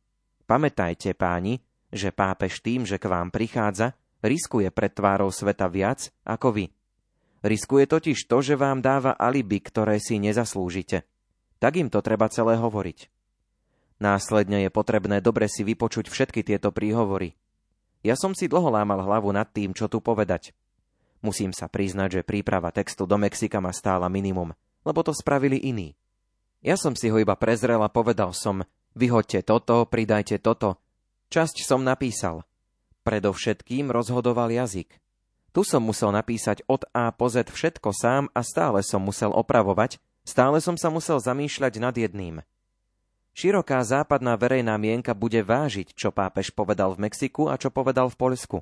Pamätajte, 0.47 1.19
páni, 1.19 1.59
že 1.91 2.15
pápež 2.15 2.63
tým, 2.63 2.87
že 2.87 2.95
k 2.95 3.11
vám 3.11 3.35
prichádza, 3.35 3.91
riskuje 4.23 4.71
pred 4.71 4.95
tvárou 4.95 5.35
sveta 5.35 5.67
viac 5.67 6.15
ako 6.23 6.55
vy. 6.55 6.65
Riskuje 7.41 7.89
totiž 7.89 8.29
to, 8.29 8.45
že 8.45 8.55
vám 8.57 8.85
dáva 8.85 9.17
alibi, 9.17 9.65
ktoré 9.65 9.97
si 9.97 10.21
nezaslúžite. 10.21 11.09
Tak 11.57 11.73
im 11.81 11.89
to 11.89 12.05
treba 12.05 12.29
celé 12.29 12.61
hovoriť. 12.61 13.09
Následne 14.01 14.65
je 14.65 14.71
potrebné 14.73 15.21
dobre 15.21 15.49
si 15.49 15.61
vypočuť 15.65 16.09
všetky 16.09 16.41
tieto 16.41 16.73
príhovory. 16.73 17.37
Ja 18.01 18.17
som 18.17 18.33
si 18.33 18.49
dlho 18.49 18.73
lámal 18.73 19.05
hlavu 19.05 19.29
nad 19.29 19.49
tým, 19.53 19.77
čo 19.77 19.89
tu 19.89 20.01
povedať. 20.01 20.57
Musím 21.21 21.53
sa 21.53 21.69
priznať, 21.69 22.21
že 22.21 22.27
príprava 22.29 22.73
textu 22.73 23.05
do 23.05 23.21
Mexika 23.21 23.61
ma 23.61 23.77
stála 23.77 24.09
minimum, 24.09 24.57
lebo 24.89 25.05
to 25.05 25.13
spravili 25.13 25.61
iní. 25.61 25.93
Ja 26.65 26.81
som 26.81 26.97
si 26.97 27.13
ho 27.13 27.17
iba 27.21 27.37
prezrel 27.37 27.81
a 27.81 27.93
povedal 27.93 28.33
som, 28.33 28.65
vyhoďte 28.97 29.45
toto, 29.45 29.85
pridajte 29.85 30.41
toto. 30.41 30.81
Časť 31.29 31.65
som 31.65 31.85
napísal. 31.85 32.45
Predovšetkým 33.05 33.93
rozhodoval 33.93 34.49
jazyk. 34.49 34.97
Tu 35.51 35.67
som 35.67 35.83
musel 35.83 36.15
napísať 36.15 36.63
od 36.71 36.87
A 36.95 37.11
po 37.11 37.27
Z 37.27 37.51
všetko 37.51 37.91
sám 37.91 38.31
a 38.31 38.47
stále 38.47 38.87
som 38.87 39.03
musel 39.03 39.35
opravovať, 39.35 39.99
stále 40.23 40.63
som 40.63 40.79
sa 40.79 40.95
musel 40.95 41.19
zamýšľať 41.19 41.73
nad 41.83 41.95
jedným. 41.95 42.47
Široká 43.35 43.83
západná 43.83 44.39
verejná 44.39 44.79
mienka 44.79 45.11
bude 45.15 45.43
vážiť, 45.43 45.95
čo 45.95 46.15
pápež 46.15 46.55
povedal 46.55 46.95
v 46.95 47.11
Mexiku 47.11 47.51
a 47.51 47.59
čo 47.59 47.75
povedal 47.75 48.11
v 48.11 48.19
Polsku. 48.19 48.59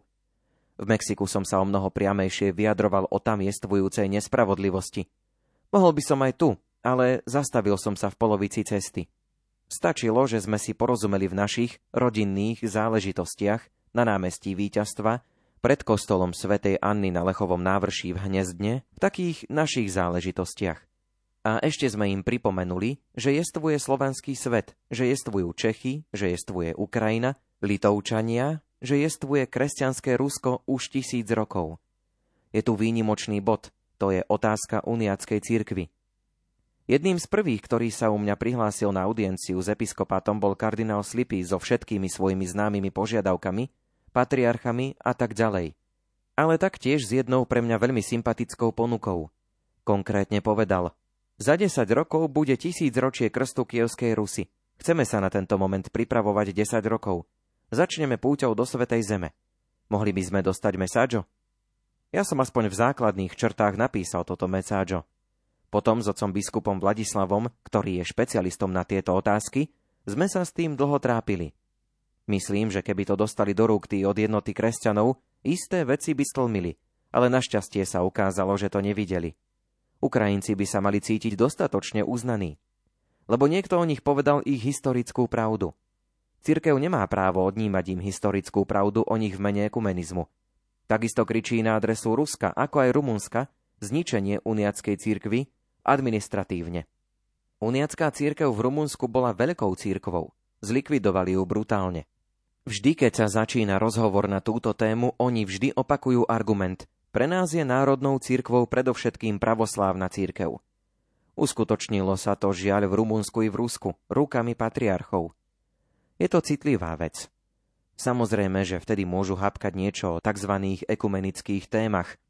V 0.79 0.87
Mexiku 0.87 1.29
som 1.29 1.43
sa 1.43 1.61
o 1.61 1.67
mnoho 1.67 1.93
priamejšie 1.93 2.55
vyjadroval 2.55 3.11
o 3.11 3.19
tam 3.21 3.43
jestvujúcej 3.45 4.07
nespravodlivosti. 4.09 5.11
Mohol 5.75 5.93
by 5.93 6.03
som 6.05 6.21
aj 6.25 6.33
tu, 6.41 6.49
ale 6.81 7.21
zastavil 7.29 7.77
som 7.77 7.99
sa 7.99 8.09
v 8.09 8.17
polovici 8.17 8.65
cesty. 8.65 9.11
Stačilo, 9.69 10.25
že 10.25 10.41
sme 10.41 10.57
si 10.57 10.73
porozumeli 10.73 11.29
v 11.29 11.37
našich 11.37 11.73
rodinných 11.93 12.65
záležitostiach 12.65 13.93
na 13.93 14.09
námestí 14.09 14.57
víťazstva 14.57 15.21
pred 15.59 15.83
kostolom 15.83 16.31
svätej 16.33 16.79
Anny 16.79 17.11
na 17.11 17.27
Lechovom 17.27 17.61
návrší 17.61 18.15
v 18.15 18.23
Hnezdne 18.31 18.75
v 18.95 18.99
takých 18.99 19.47
našich 19.51 19.91
záležitostiach. 19.93 20.81
A 21.47 21.63
ešte 21.63 21.87
sme 21.89 22.11
im 22.11 22.27
pripomenuli, 22.27 22.99
že 23.15 23.33
jestvuje 23.33 23.79
slovanský 23.79 24.35
svet, 24.35 24.75
že 24.91 25.09
jestvujú 25.09 25.55
Čechy, 25.55 26.05
že 26.11 26.35
jestvuje 26.35 26.75
Ukrajina, 26.75 27.39
Litovčania, 27.63 28.61
že 28.79 28.99
jestvuje 29.01 29.47
kresťanské 29.51 30.15
Rusko 30.15 30.67
už 30.67 30.93
tisíc 30.95 31.27
rokov. 31.35 31.83
Je 32.55 32.63
tu 32.63 32.79
výnimočný 32.79 33.43
bod, 33.43 33.71
to 33.99 34.15
je 34.15 34.23
otázka 34.27 34.87
uniackej 34.87 35.41
církvy. 35.43 35.85
Jedným 36.89 37.21
z 37.21 37.29
prvých, 37.29 37.61
ktorý 37.69 37.93
sa 37.93 38.09
u 38.09 38.17
mňa 38.17 38.33
prihlásil 38.41 38.89
na 38.97 39.05
audienciu 39.05 39.61
s 39.61 39.69
episkopátom, 39.69 40.41
bol 40.41 40.57
kardinál 40.57 41.05
Slipy 41.05 41.45
so 41.45 41.61
všetkými 41.61 42.09
svojimi 42.09 42.49
známymi 42.49 42.89
požiadavkami, 42.89 43.69
patriarchami 44.11 44.99
a 45.01 45.13
tak 45.15 45.37
ďalej. 45.37 45.77
Ale 46.39 46.55
taktiež 46.61 47.07
s 47.07 47.11
jednou 47.13 47.45
pre 47.49 47.63
mňa 47.65 47.77
veľmi 47.81 48.03
sympatickou 48.03 48.71
ponukou. 48.75 49.31
Konkrétne 49.83 50.43
povedal– 50.43 50.91
za 51.39 51.55
10 51.55 51.87
rokov 51.95 52.27
bude 52.35 52.59
tisíc 52.59 52.91
ročie 52.99 53.31
krstu 53.31 53.63
Kievskej 53.63 54.19
Rusy. 54.19 54.51
Chceme 54.83 55.07
sa 55.07 55.23
na 55.23 55.31
tento 55.31 55.55
moment 55.55 55.87
pripravovať 55.87 56.51
10 56.51 56.83
rokov. 56.91 57.31
Začneme 57.71 58.19
púťou 58.19 58.59
do 58.59 58.67
Svetej 58.67 59.07
Zeme. 59.07 59.31
Mohli 59.87 60.19
by 60.19 60.23
sme 60.27 60.41
dostať 60.43 60.75
mesáďo? 60.75 61.21
Ja 62.11 62.27
som 62.27 62.43
aspoň 62.43 62.75
v 62.75 62.79
základných 62.83 63.33
črtách 63.39 63.79
napísal 63.79 64.27
toto 64.27 64.51
mesáďo. 64.51 65.07
Potom 65.71 66.03
s 66.03 66.11
otcom 66.11 66.35
biskupom 66.35 66.83
Vladislavom, 66.83 67.55
ktorý 67.63 68.03
je 68.03 68.11
špecialistom 68.11 68.75
na 68.75 68.83
tieto 68.83 69.15
otázky, 69.15 69.71
sme 70.11 70.27
sa 70.27 70.43
s 70.43 70.51
tým 70.51 70.75
dlho 70.75 70.99
trápili. 70.99 71.55
Myslím, 72.29 72.69
že 72.69 72.85
keby 72.85 73.09
to 73.09 73.15
dostali 73.17 73.57
do 73.57 73.65
rúk 73.65 73.89
tí 73.89 74.05
od 74.05 74.13
jednoty 74.13 74.53
kresťanov, 74.53 75.17
isté 75.41 75.89
veci 75.89 76.13
by 76.13 76.25
stlmili, 76.29 76.77
ale 77.09 77.33
našťastie 77.33 77.89
sa 77.89 78.05
ukázalo, 78.05 78.53
že 78.61 78.69
to 78.69 78.85
nevideli. 78.85 79.33
Ukrajinci 80.05 80.53
by 80.53 80.67
sa 80.69 80.85
mali 80.85 81.01
cítiť 81.01 81.35
dostatočne 81.35 82.05
uznaní. 82.05 82.61
Lebo 83.27 83.49
niekto 83.49 83.81
o 83.81 83.89
nich 83.89 84.05
povedal 84.05 84.45
ich 84.45 84.61
historickú 84.61 85.25
pravdu. 85.25 85.73
Cirkev 86.45 86.77
nemá 86.79 87.03
právo 87.09 87.43
odnímať 87.49 87.99
im 87.99 88.01
historickú 88.05 88.63
pravdu 88.69 89.03
o 89.03 89.15
nich 89.17 89.35
v 89.35 89.43
mene 89.43 89.67
ekumenizmu. 89.67 90.29
Takisto 90.87 91.25
kričí 91.25 91.61
na 91.65 91.77
adresu 91.77 92.15
Ruska, 92.15 92.53
ako 92.55 92.77
aj 92.85 92.91
Rumunska, 92.95 93.41
zničenie 93.81 94.45
uniackej 94.45 94.97
církvy 95.01 95.49
administratívne. 95.85 96.85
Uniacká 97.59 98.13
církev 98.13 98.53
v 98.53 98.61
Rumunsku 98.71 99.09
bola 99.11 99.35
veľkou 99.35 99.73
církvou. 99.75 100.31
Zlikvidovali 100.61 101.35
ju 101.35 101.43
brutálne. 101.43 102.07
Vždy, 102.69 102.93
keď 102.93 103.25
sa 103.25 103.27
začína 103.43 103.81
rozhovor 103.81 104.29
na 104.29 104.45
túto 104.45 104.77
tému, 104.77 105.17
oni 105.17 105.49
vždy 105.49 105.73
opakujú 105.73 106.29
argument– 106.29 106.85
pre 107.09 107.25
nás 107.25 107.57
je 107.57 107.65
národnou 107.65 108.21
církvou 108.21 108.69
predovšetkým 108.69 109.41
pravoslávna 109.41 110.13
církev. 110.13 110.61
Uskutočnilo 111.41 112.13
sa 112.21 112.37
to 112.37 112.53
žiaľ 112.53 112.85
v 112.85 113.01
Rumunsku 113.01 113.43
i 113.43 113.49
v 113.49 113.65
Rusku, 113.65 113.97
rukami 114.13 114.53
patriarchov. 114.53 115.33
Je 116.21 116.29
to 116.29 116.45
citlivá 116.45 116.93
vec. 117.01 117.33
Samozrejme, 117.97 118.61
že 118.63 118.77
vtedy 118.79 119.09
môžu 119.09 119.41
hapkať 119.41 119.73
niečo 119.73 120.07
o 120.19 120.23
tzv. 120.23 120.79
ekumenických 120.85 121.67
témach. 121.67 122.21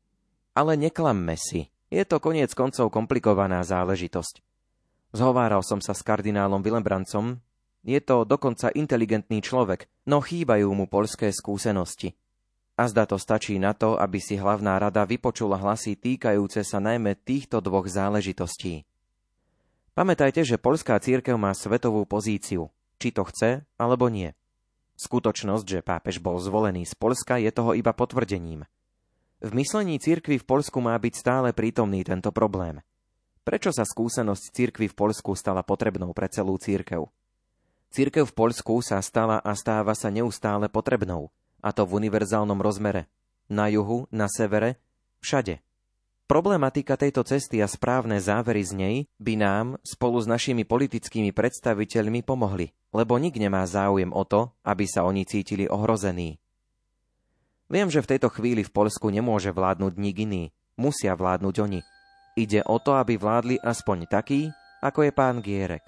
Ale 0.54 0.78
neklamme 0.78 1.34
si, 1.34 1.68
je 1.90 2.04
to 2.06 2.22
koniec 2.22 2.54
koncov 2.54 2.94
komplikovaná 2.94 3.66
záležitosť. 3.66 4.40
Zhováral 5.10 5.64
som 5.66 5.82
sa 5.82 5.96
s 5.96 6.00
kardinálom 6.00 6.62
Willembrancom, 6.62 7.40
je 7.88 8.00
to 8.04 8.28
dokonca 8.28 8.68
inteligentný 8.76 9.40
človek, 9.40 9.88
no 10.04 10.20
chýbajú 10.20 10.68
mu 10.76 10.84
polské 10.84 11.32
skúsenosti. 11.32 12.12
A 12.76 12.84
zda 12.84 13.08
to 13.08 13.16
stačí 13.16 13.56
na 13.56 13.72
to, 13.72 13.96
aby 13.96 14.20
si 14.20 14.36
hlavná 14.36 14.76
rada 14.76 15.08
vypočula 15.08 15.56
hlasy 15.56 15.96
týkajúce 15.96 16.62
sa 16.68 16.78
najmä 16.78 17.16
týchto 17.16 17.64
dvoch 17.64 17.88
záležitostí. 17.88 18.84
Pamätajte, 19.96 20.44
že 20.44 20.60
polská 20.60 21.00
církev 21.00 21.34
má 21.40 21.50
svetovú 21.56 22.06
pozíciu, 22.06 22.70
či 23.00 23.10
to 23.10 23.26
chce 23.26 23.66
alebo 23.80 24.06
nie. 24.12 24.30
Skutočnosť, 24.94 25.66
že 25.66 25.80
pápež 25.82 26.22
bol 26.22 26.38
zvolený 26.38 26.86
z 26.86 26.94
Polska, 26.94 27.40
je 27.40 27.50
toho 27.50 27.74
iba 27.74 27.90
potvrdením. 27.90 28.68
V 29.42 29.50
myslení 29.54 29.98
církvy 29.98 30.38
v 30.38 30.46
Polsku 30.46 30.78
má 30.78 30.94
byť 30.98 31.14
stále 31.14 31.48
prítomný 31.50 32.06
tento 32.06 32.30
problém. 32.30 32.78
Prečo 33.42 33.74
sa 33.74 33.82
skúsenosť 33.82 34.54
církvy 34.54 34.86
v 34.92 34.98
Polsku 34.98 35.34
stala 35.34 35.64
potrebnou 35.66 36.14
pre 36.14 36.30
celú 36.30 36.58
církev? 36.60 37.10
Církev 37.88 38.28
v 38.28 38.36
Polsku 38.36 38.84
sa 38.84 39.00
stala 39.00 39.40
a 39.40 39.52
stáva 39.56 39.96
sa 39.96 40.12
neustále 40.12 40.68
potrebnou– 40.68 41.28
a 41.62 41.74
to 41.74 41.82
v 41.86 42.04
univerzálnom 42.04 42.58
rozmere. 42.62 43.10
Na 43.48 43.66
juhu, 43.72 44.06
na 44.12 44.28
severe, 44.28 44.78
všade. 45.24 45.64
Problematika 46.28 47.00
tejto 47.00 47.24
cesty 47.24 47.64
a 47.64 47.68
správne 47.68 48.20
závery 48.20 48.60
z 48.60 48.72
nej 48.76 48.96
by 49.16 49.34
nám 49.40 49.66
spolu 49.80 50.20
s 50.20 50.28
našimi 50.28 50.68
politickými 50.68 51.32
predstaviteľmi 51.32 52.20
pomohli, 52.20 52.76
lebo 52.92 53.16
nik 53.16 53.40
nemá 53.40 53.64
záujem 53.64 54.12
o 54.12 54.22
to, 54.28 54.52
aby 54.60 54.84
sa 54.84 55.08
oni 55.08 55.24
cítili 55.24 55.64
ohrození. 55.64 56.36
Viem, 57.72 57.88
že 57.88 58.04
v 58.04 58.10
tejto 58.16 58.28
chvíli 58.28 58.60
v 58.60 58.72
Polsku 58.72 59.08
nemôže 59.08 59.48
vládnuť 59.56 59.92
nik 59.96 60.16
iný, 60.20 60.52
musia 60.76 61.16
vládnuť 61.16 61.54
oni. 61.64 61.80
Ide 62.36 62.60
o 62.68 62.76
to, 62.76 63.00
aby 63.00 63.16
vládli 63.16 63.56
aspoň 63.64 64.04
taký, 64.12 64.52
ako 64.84 65.08
je 65.08 65.12
pán 65.16 65.40
Gierek. 65.40 65.84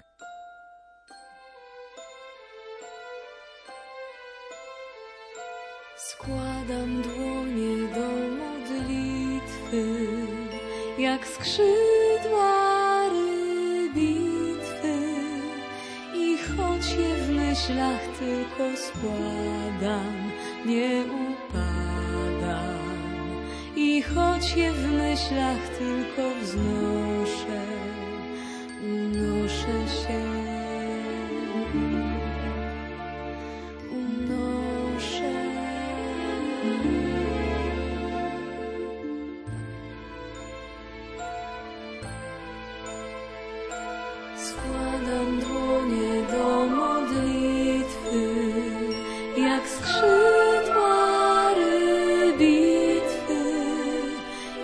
Jak 11.21 11.29
skrzydła 11.29 13.09
rybitwy. 13.09 14.95
I 16.15 16.37
choć 16.37 16.93
je 16.93 17.15
w 17.15 17.29
myślach 17.29 18.01
tylko 18.19 18.77
składam, 18.77 20.31
nie 20.65 21.03
upadam. 21.05 22.81
I 23.75 24.01
choć 24.01 24.55
je 24.55 24.73
w 24.73 24.91
myślach 24.91 25.69
tylko 25.79 26.35
wznoszę, 26.41 27.61
unoszę 28.83 29.87
się. 30.07 30.40
jak 49.61 49.69
skrzydła 49.69 51.53
rybitwy 51.53 53.43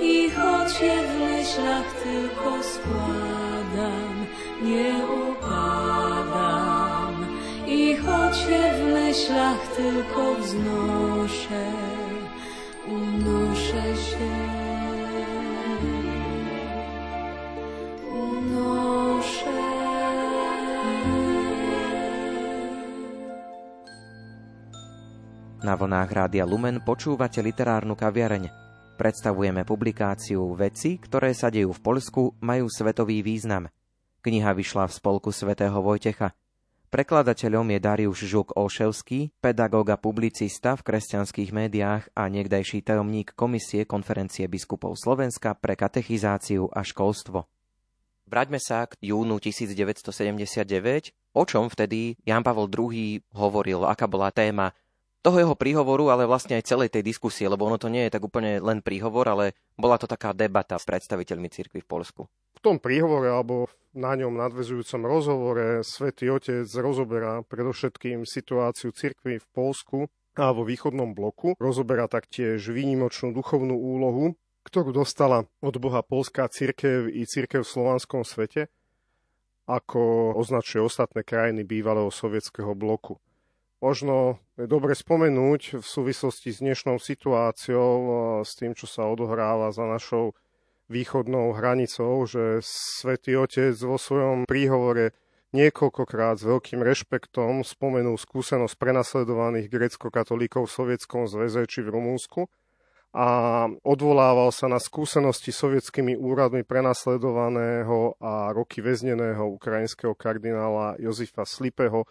i 0.01 0.29
choć 0.29 0.73
w 0.73 1.19
myślach 1.19 1.93
tylko 2.03 2.63
składam, 2.63 4.25
nie 4.63 4.93
upadam 5.29 6.75
i 7.67 7.95
choć 7.95 8.37
w 8.75 8.83
myślach 8.93 9.67
tylko 9.75 10.35
wznoszę. 10.35 11.86
Na 25.67 25.75
vlnách 25.75 26.07
Rádia 26.07 26.47
Lumen 26.47 26.79
počúvate 26.79 27.43
literárnu 27.43 27.91
kaviareň. 27.91 28.47
Predstavujeme 28.95 29.67
publikáciu 29.67 30.55
Veci, 30.55 30.95
ktoré 30.95 31.35
sa 31.35 31.51
dejú 31.51 31.75
v 31.75 31.83
Polsku, 31.83 32.39
majú 32.39 32.71
svetový 32.71 33.19
význam. 33.19 33.67
Kniha 34.23 34.55
vyšla 34.55 34.87
v 34.87 34.95
spolku 34.95 35.35
svätého 35.35 35.75
Vojtecha. 35.83 36.31
Prekladateľom 36.87 37.67
je 37.67 37.79
Dariuš 37.83 38.19
Žuk 38.31 38.55
Olševský, 38.55 39.35
pedagóg 39.43 39.91
a 39.91 39.99
publicista 39.99 40.79
v 40.79 40.87
kresťanských 40.87 41.51
médiách 41.51 42.15
a 42.15 42.31
niekdajší 42.31 42.87
tajomník 42.87 43.35
Komisie 43.35 43.83
konferencie 43.83 44.47
biskupov 44.47 44.95
Slovenska 44.95 45.51
pre 45.51 45.75
katechizáciu 45.75 46.71
a 46.71 46.79
školstvo. 46.79 47.43
Vráťme 48.23 48.63
sa 48.63 48.87
k 48.87 48.95
júnu 49.03 49.35
1979. 49.43 51.11
O 51.35 51.43
čom 51.43 51.67
vtedy 51.67 52.15
Jan 52.23 52.39
Pavel 52.39 52.71
II 52.71 53.19
hovoril, 53.35 53.83
aká 53.83 54.07
bola 54.07 54.31
téma 54.31 54.71
toho 55.27 55.43
jeho 55.43 55.59
príhovoru, 55.59 56.07
ale 56.07 56.23
vlastne 56.23 56.55
aj 56.55 56.71
celej 56.71 56.95
tej 56.95 57.03
diskusie, 57.03 57.51
lebo 57.51 57.67
ono 57.67 57.75
to 57.75 57.91
nie 57.91 58.07
je 58.07 58.15
tak 58.15 58.23
úplne 58.23 58.63
len 58.63 58.79
príhovor, 58.79 59.27
ale 59.27 59.59
bola 59.75 59.99
to 59.99 60.07
taká 60.07 60.31
debata 60.31 60.79
s 60.79 60.87
predstaviteľmi 60.87 61.51
cirkvi 61.51 61.83
v 61.83 61.89
Polsku. 61.91 62.21
V 62.55 62.63
tom 62.63 62.79
príhovore 62.79 63.27
alebo 63.27 63.67
na 63.91 64.15
ňom 64.15 64.39
nadvezujúcom 64.39 65.03
rozhovore 65.03 65.83
svätý 65.83 66.31
Otec 66.31 66.63
rozoberá 66.79 67.43
predovšetkým 67.43 68.23
situáciu 68.23 68.95
cirkvi 68.95 69.43
v 69.43 69.47
Polsku 69.51 70.07
a 70.39 70.55
vo 70.55 70.63
východnom 70.63 71.11
bloku. 71.11 71.59
Rozoberá 71.59 72.07
taktiež 72.07 72.63
výnimočnú 72.71 73.35
duchovnú 73.35 73.75
úlohu, 73.75 74.39
ktorú 74.63 74.95
dostala 74.95 75.43
od 75.59 75.75
Boha 75.75 76.07
Polská 76.07 76.47
církev 76.47 77.11
i 77.11 77.27
církev 77.27 77.67
v 77.67 77.73
slovanskom 77.75 78.23
svete, 78.23 78.71
ako 79.67 80.31
označuje 80.39 80.79
ostatné 80.79 81.27
krajiny 81.27 81.67
bývalého 81.67 82.07
sovietského 82.07 82.71
bloku. 82.71 83.19
Možno 83.83 84.39
dobre 84.65 84.97
spomenúť 84.97 85.77
v 85.77 85.85
súvislosti 85.85 86.49
s 86.49 86.65
dnešnou 86.65 86.97
situáciou, 86.97 88.41
s 88.41 88.57
tým, 88.57 88.73
čo 88.73 88.89
sa 88.89 89.05
odohráva 89.05 89.69
za 89.69 89.85
našou 89.85 90.33
východnou 90.89 91.53
hranicou, 91.53 92.25
že 92.25 92.65
svätý 92.65 93.37
Otec 93.37 93.77
vo 93.77 94.01
svojom 94.01 94.49
príhovore 94.49 95.13
niekoľkokrát 95.53 96.41
s 96.41 96.47
veľkým 96.49 96.81
rešpektom 96.81 97.61
spomenul 97.61 98.17
skúsenosť 98.17 98.73
prenasledovaných 98.75 99.69
grecko-katolíkov 99.69 100.65
v 100.65 100.75
Sovietskom 100.75 101.29
zväze 101.29 101.69
či 101.69 101.85
v 101.85 101.93
Rumúnsku 101.93 102.49
a 103.15 103.27
odvolával 103.87 104.51
sa 104.51 104.67
na 104.67 104.81
skúsenosti 104.81 105.55
sovietskými 105.55 106.19
úradmi 106.19 106.67
prenasledovaného 106.67 108.19
a 108.19 108.51
roky 108.51 108.83
väzneného 108.83 109.47
ukrajinského 109.47 110.11
kardinála 110.11 110.99
Jozifa 110.99 111.47
Slipeho, 111.47 112.03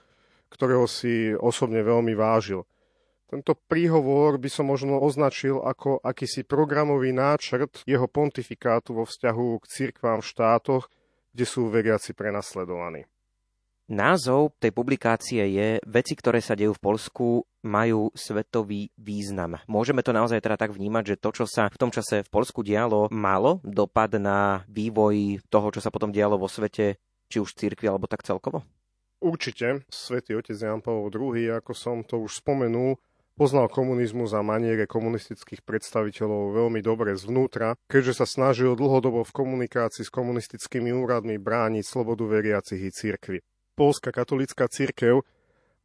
ktorého 0.51 0.87
si 0.87 1.35
osobne 1.35 1.83
veľmi 1.83 2.15
vážil. 2.15 2.65
Tento 3.27 3.59
príhovor 3.67 4.39
by 4.39 4.47
som 4.47 4.71
možno 4.71 5.03
označil 5.03 5.59
ako 5.59 5.99
akýsi 5.99 6.47
programový 6.47 7.11
náčrt 7.11 7.83
jeho 7.83 8.07
pontifikátu 8.07 8.95
vo 8.95 9.03
vzťahu 9.03 9.59
k 9.59 9.65
cirkvám 9.67 10.23
v 10.23 10.29
štátoch, 10.31 10.85
kde 11.35 11.45
sú 11.45 11.67
veriaci 11.67 12.15
prenasledovaní. 12.15 13.11
Názov 13.87 14.59
tej 14.59 14.75
publikácie 14.75 15.43
je 15.47 15.79
Veci, 15.87 16.19
ktoré 16.19 16.43
sa 16.43 16.59
dejú 16.59 16.75
v 16.75 16.83
Polsku, 16.83 17.27
majú 17.63 18.11
svetový 18.19 18.91
význam. 18.99 19.63
Môžeme 19.71 20.03
to 20.03 20.11
naozaj 20.11 20.43
teda 20.43 20.59
tak 20.59 20.75
vnímať, 20.75 21.15
že 21.15 21.21
to, 21.23 21.31
čo 21.31 21.45
sa 21.47 21.71
v 21.71 21.79
tom 21.79 21.95
čase 21.95 22.27
v 22.27 22.33
Polsku 22.35 22.67
dialo, 22.67 23.07
malo 23.15 23.63
dopad 23.63 24.19
na 24.19 24.67
vývoj 24.67 25.39
toho, 25.47 25.71
čo 25.71 25.79
sa 25.79 25.95
potom 25.95 26.11
dialo 26.11 26.35
vo 26.35 26.51
svete, 26.51 26.99
či 27.31 27.39
už 27.39 27.55
cirkvi, 27.55 27.87
alebo 27.87 28.11
tak 28.11 28.27
celkovo? 28.27 28.67
Určite. 29.21 29.83
Svetý 29.89 30.37
otec 30.37 30.57
Jan 30.57 30.85
Pavel 30.85 31.09
II, 31.09 31.57
ako 31.57 31.73
som 31.73 32.05
to 32.05 32.21
už 32.21 32.45
spomenul, 32.45 33.01
poznal 33.37 33.69
komunizmus 33.69 34.33
a 34.33 34.41
maniere 34.41 34.89
komunistických 34.89 35.61
predstaviteľov 35.65 36.57
veľmi 36.57 36.81
dobre 36.81 37.13
zvnútra, 37.17 37.77
keďže 37.89 38.25
sa 38.25 38.27
snažil 38.29 38.77
dlhodobo 38.77 39.25
v 39.25 39.37
komunikácii 39.37 40.05
s 40.05 40.13
komunistickými 40.13 40.93
úradmi 40.93 41.37
brániť 41.37 41.85
slobodu 41.85 42.25
veriacich 42.25 42.81
i 42.81 42.91
cirkvi. 42.93 43.39
Polská 43.77 44.09
katolická 44.09 44.69
církev 44.73 45.21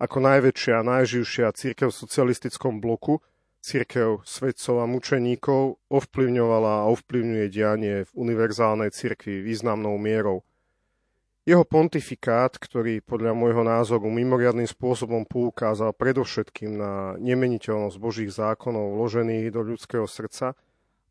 ako 0.02 0.17
najväčšia 0.17 0.82
a 0.82 0.88
najživšia 0.88 1.54
církev 1.54 1.94
v 1.94 2.02
socialistickom 2.02 2.82
bloku, 2.82 3.22
církev 3.62 4.26
svedcov 4.26 4.82
a 4.82 4.89
mučeníkov, 4.89 5.78
ovplyvňovala 5.94 6.74
a 6.82 6.89
ovplyvňuje 6.89 7.46
dianie 7.54 7.96
v 8.10 8.12
univerzálnej 8.17 8.89
cirkvi 8.89 9.46
významnou 9.46 10.02
mierou. 10.02 10.41
Jeho 11.41 11.65
pontifikát, 11.65 12.54
ktorý 12.54 13.01
podľa 13.01 13.34
môjho 13.34 13.65
názoru 13.65 14.06
mimoriadným 14.13 14.69
spôsobom 14.69 15.25
poukázal 15.25 15.89
predovšetkým 15.97 16.77
na 16.77 17.17
nemeniteľnosť 17.17 17.97
Božích 17.97 18.30
zákonov 18.30 18.93
vložených 18.93 19.49
do 19.49 19.65
ľudského 19.65 20.06
srdca 20.06 20.54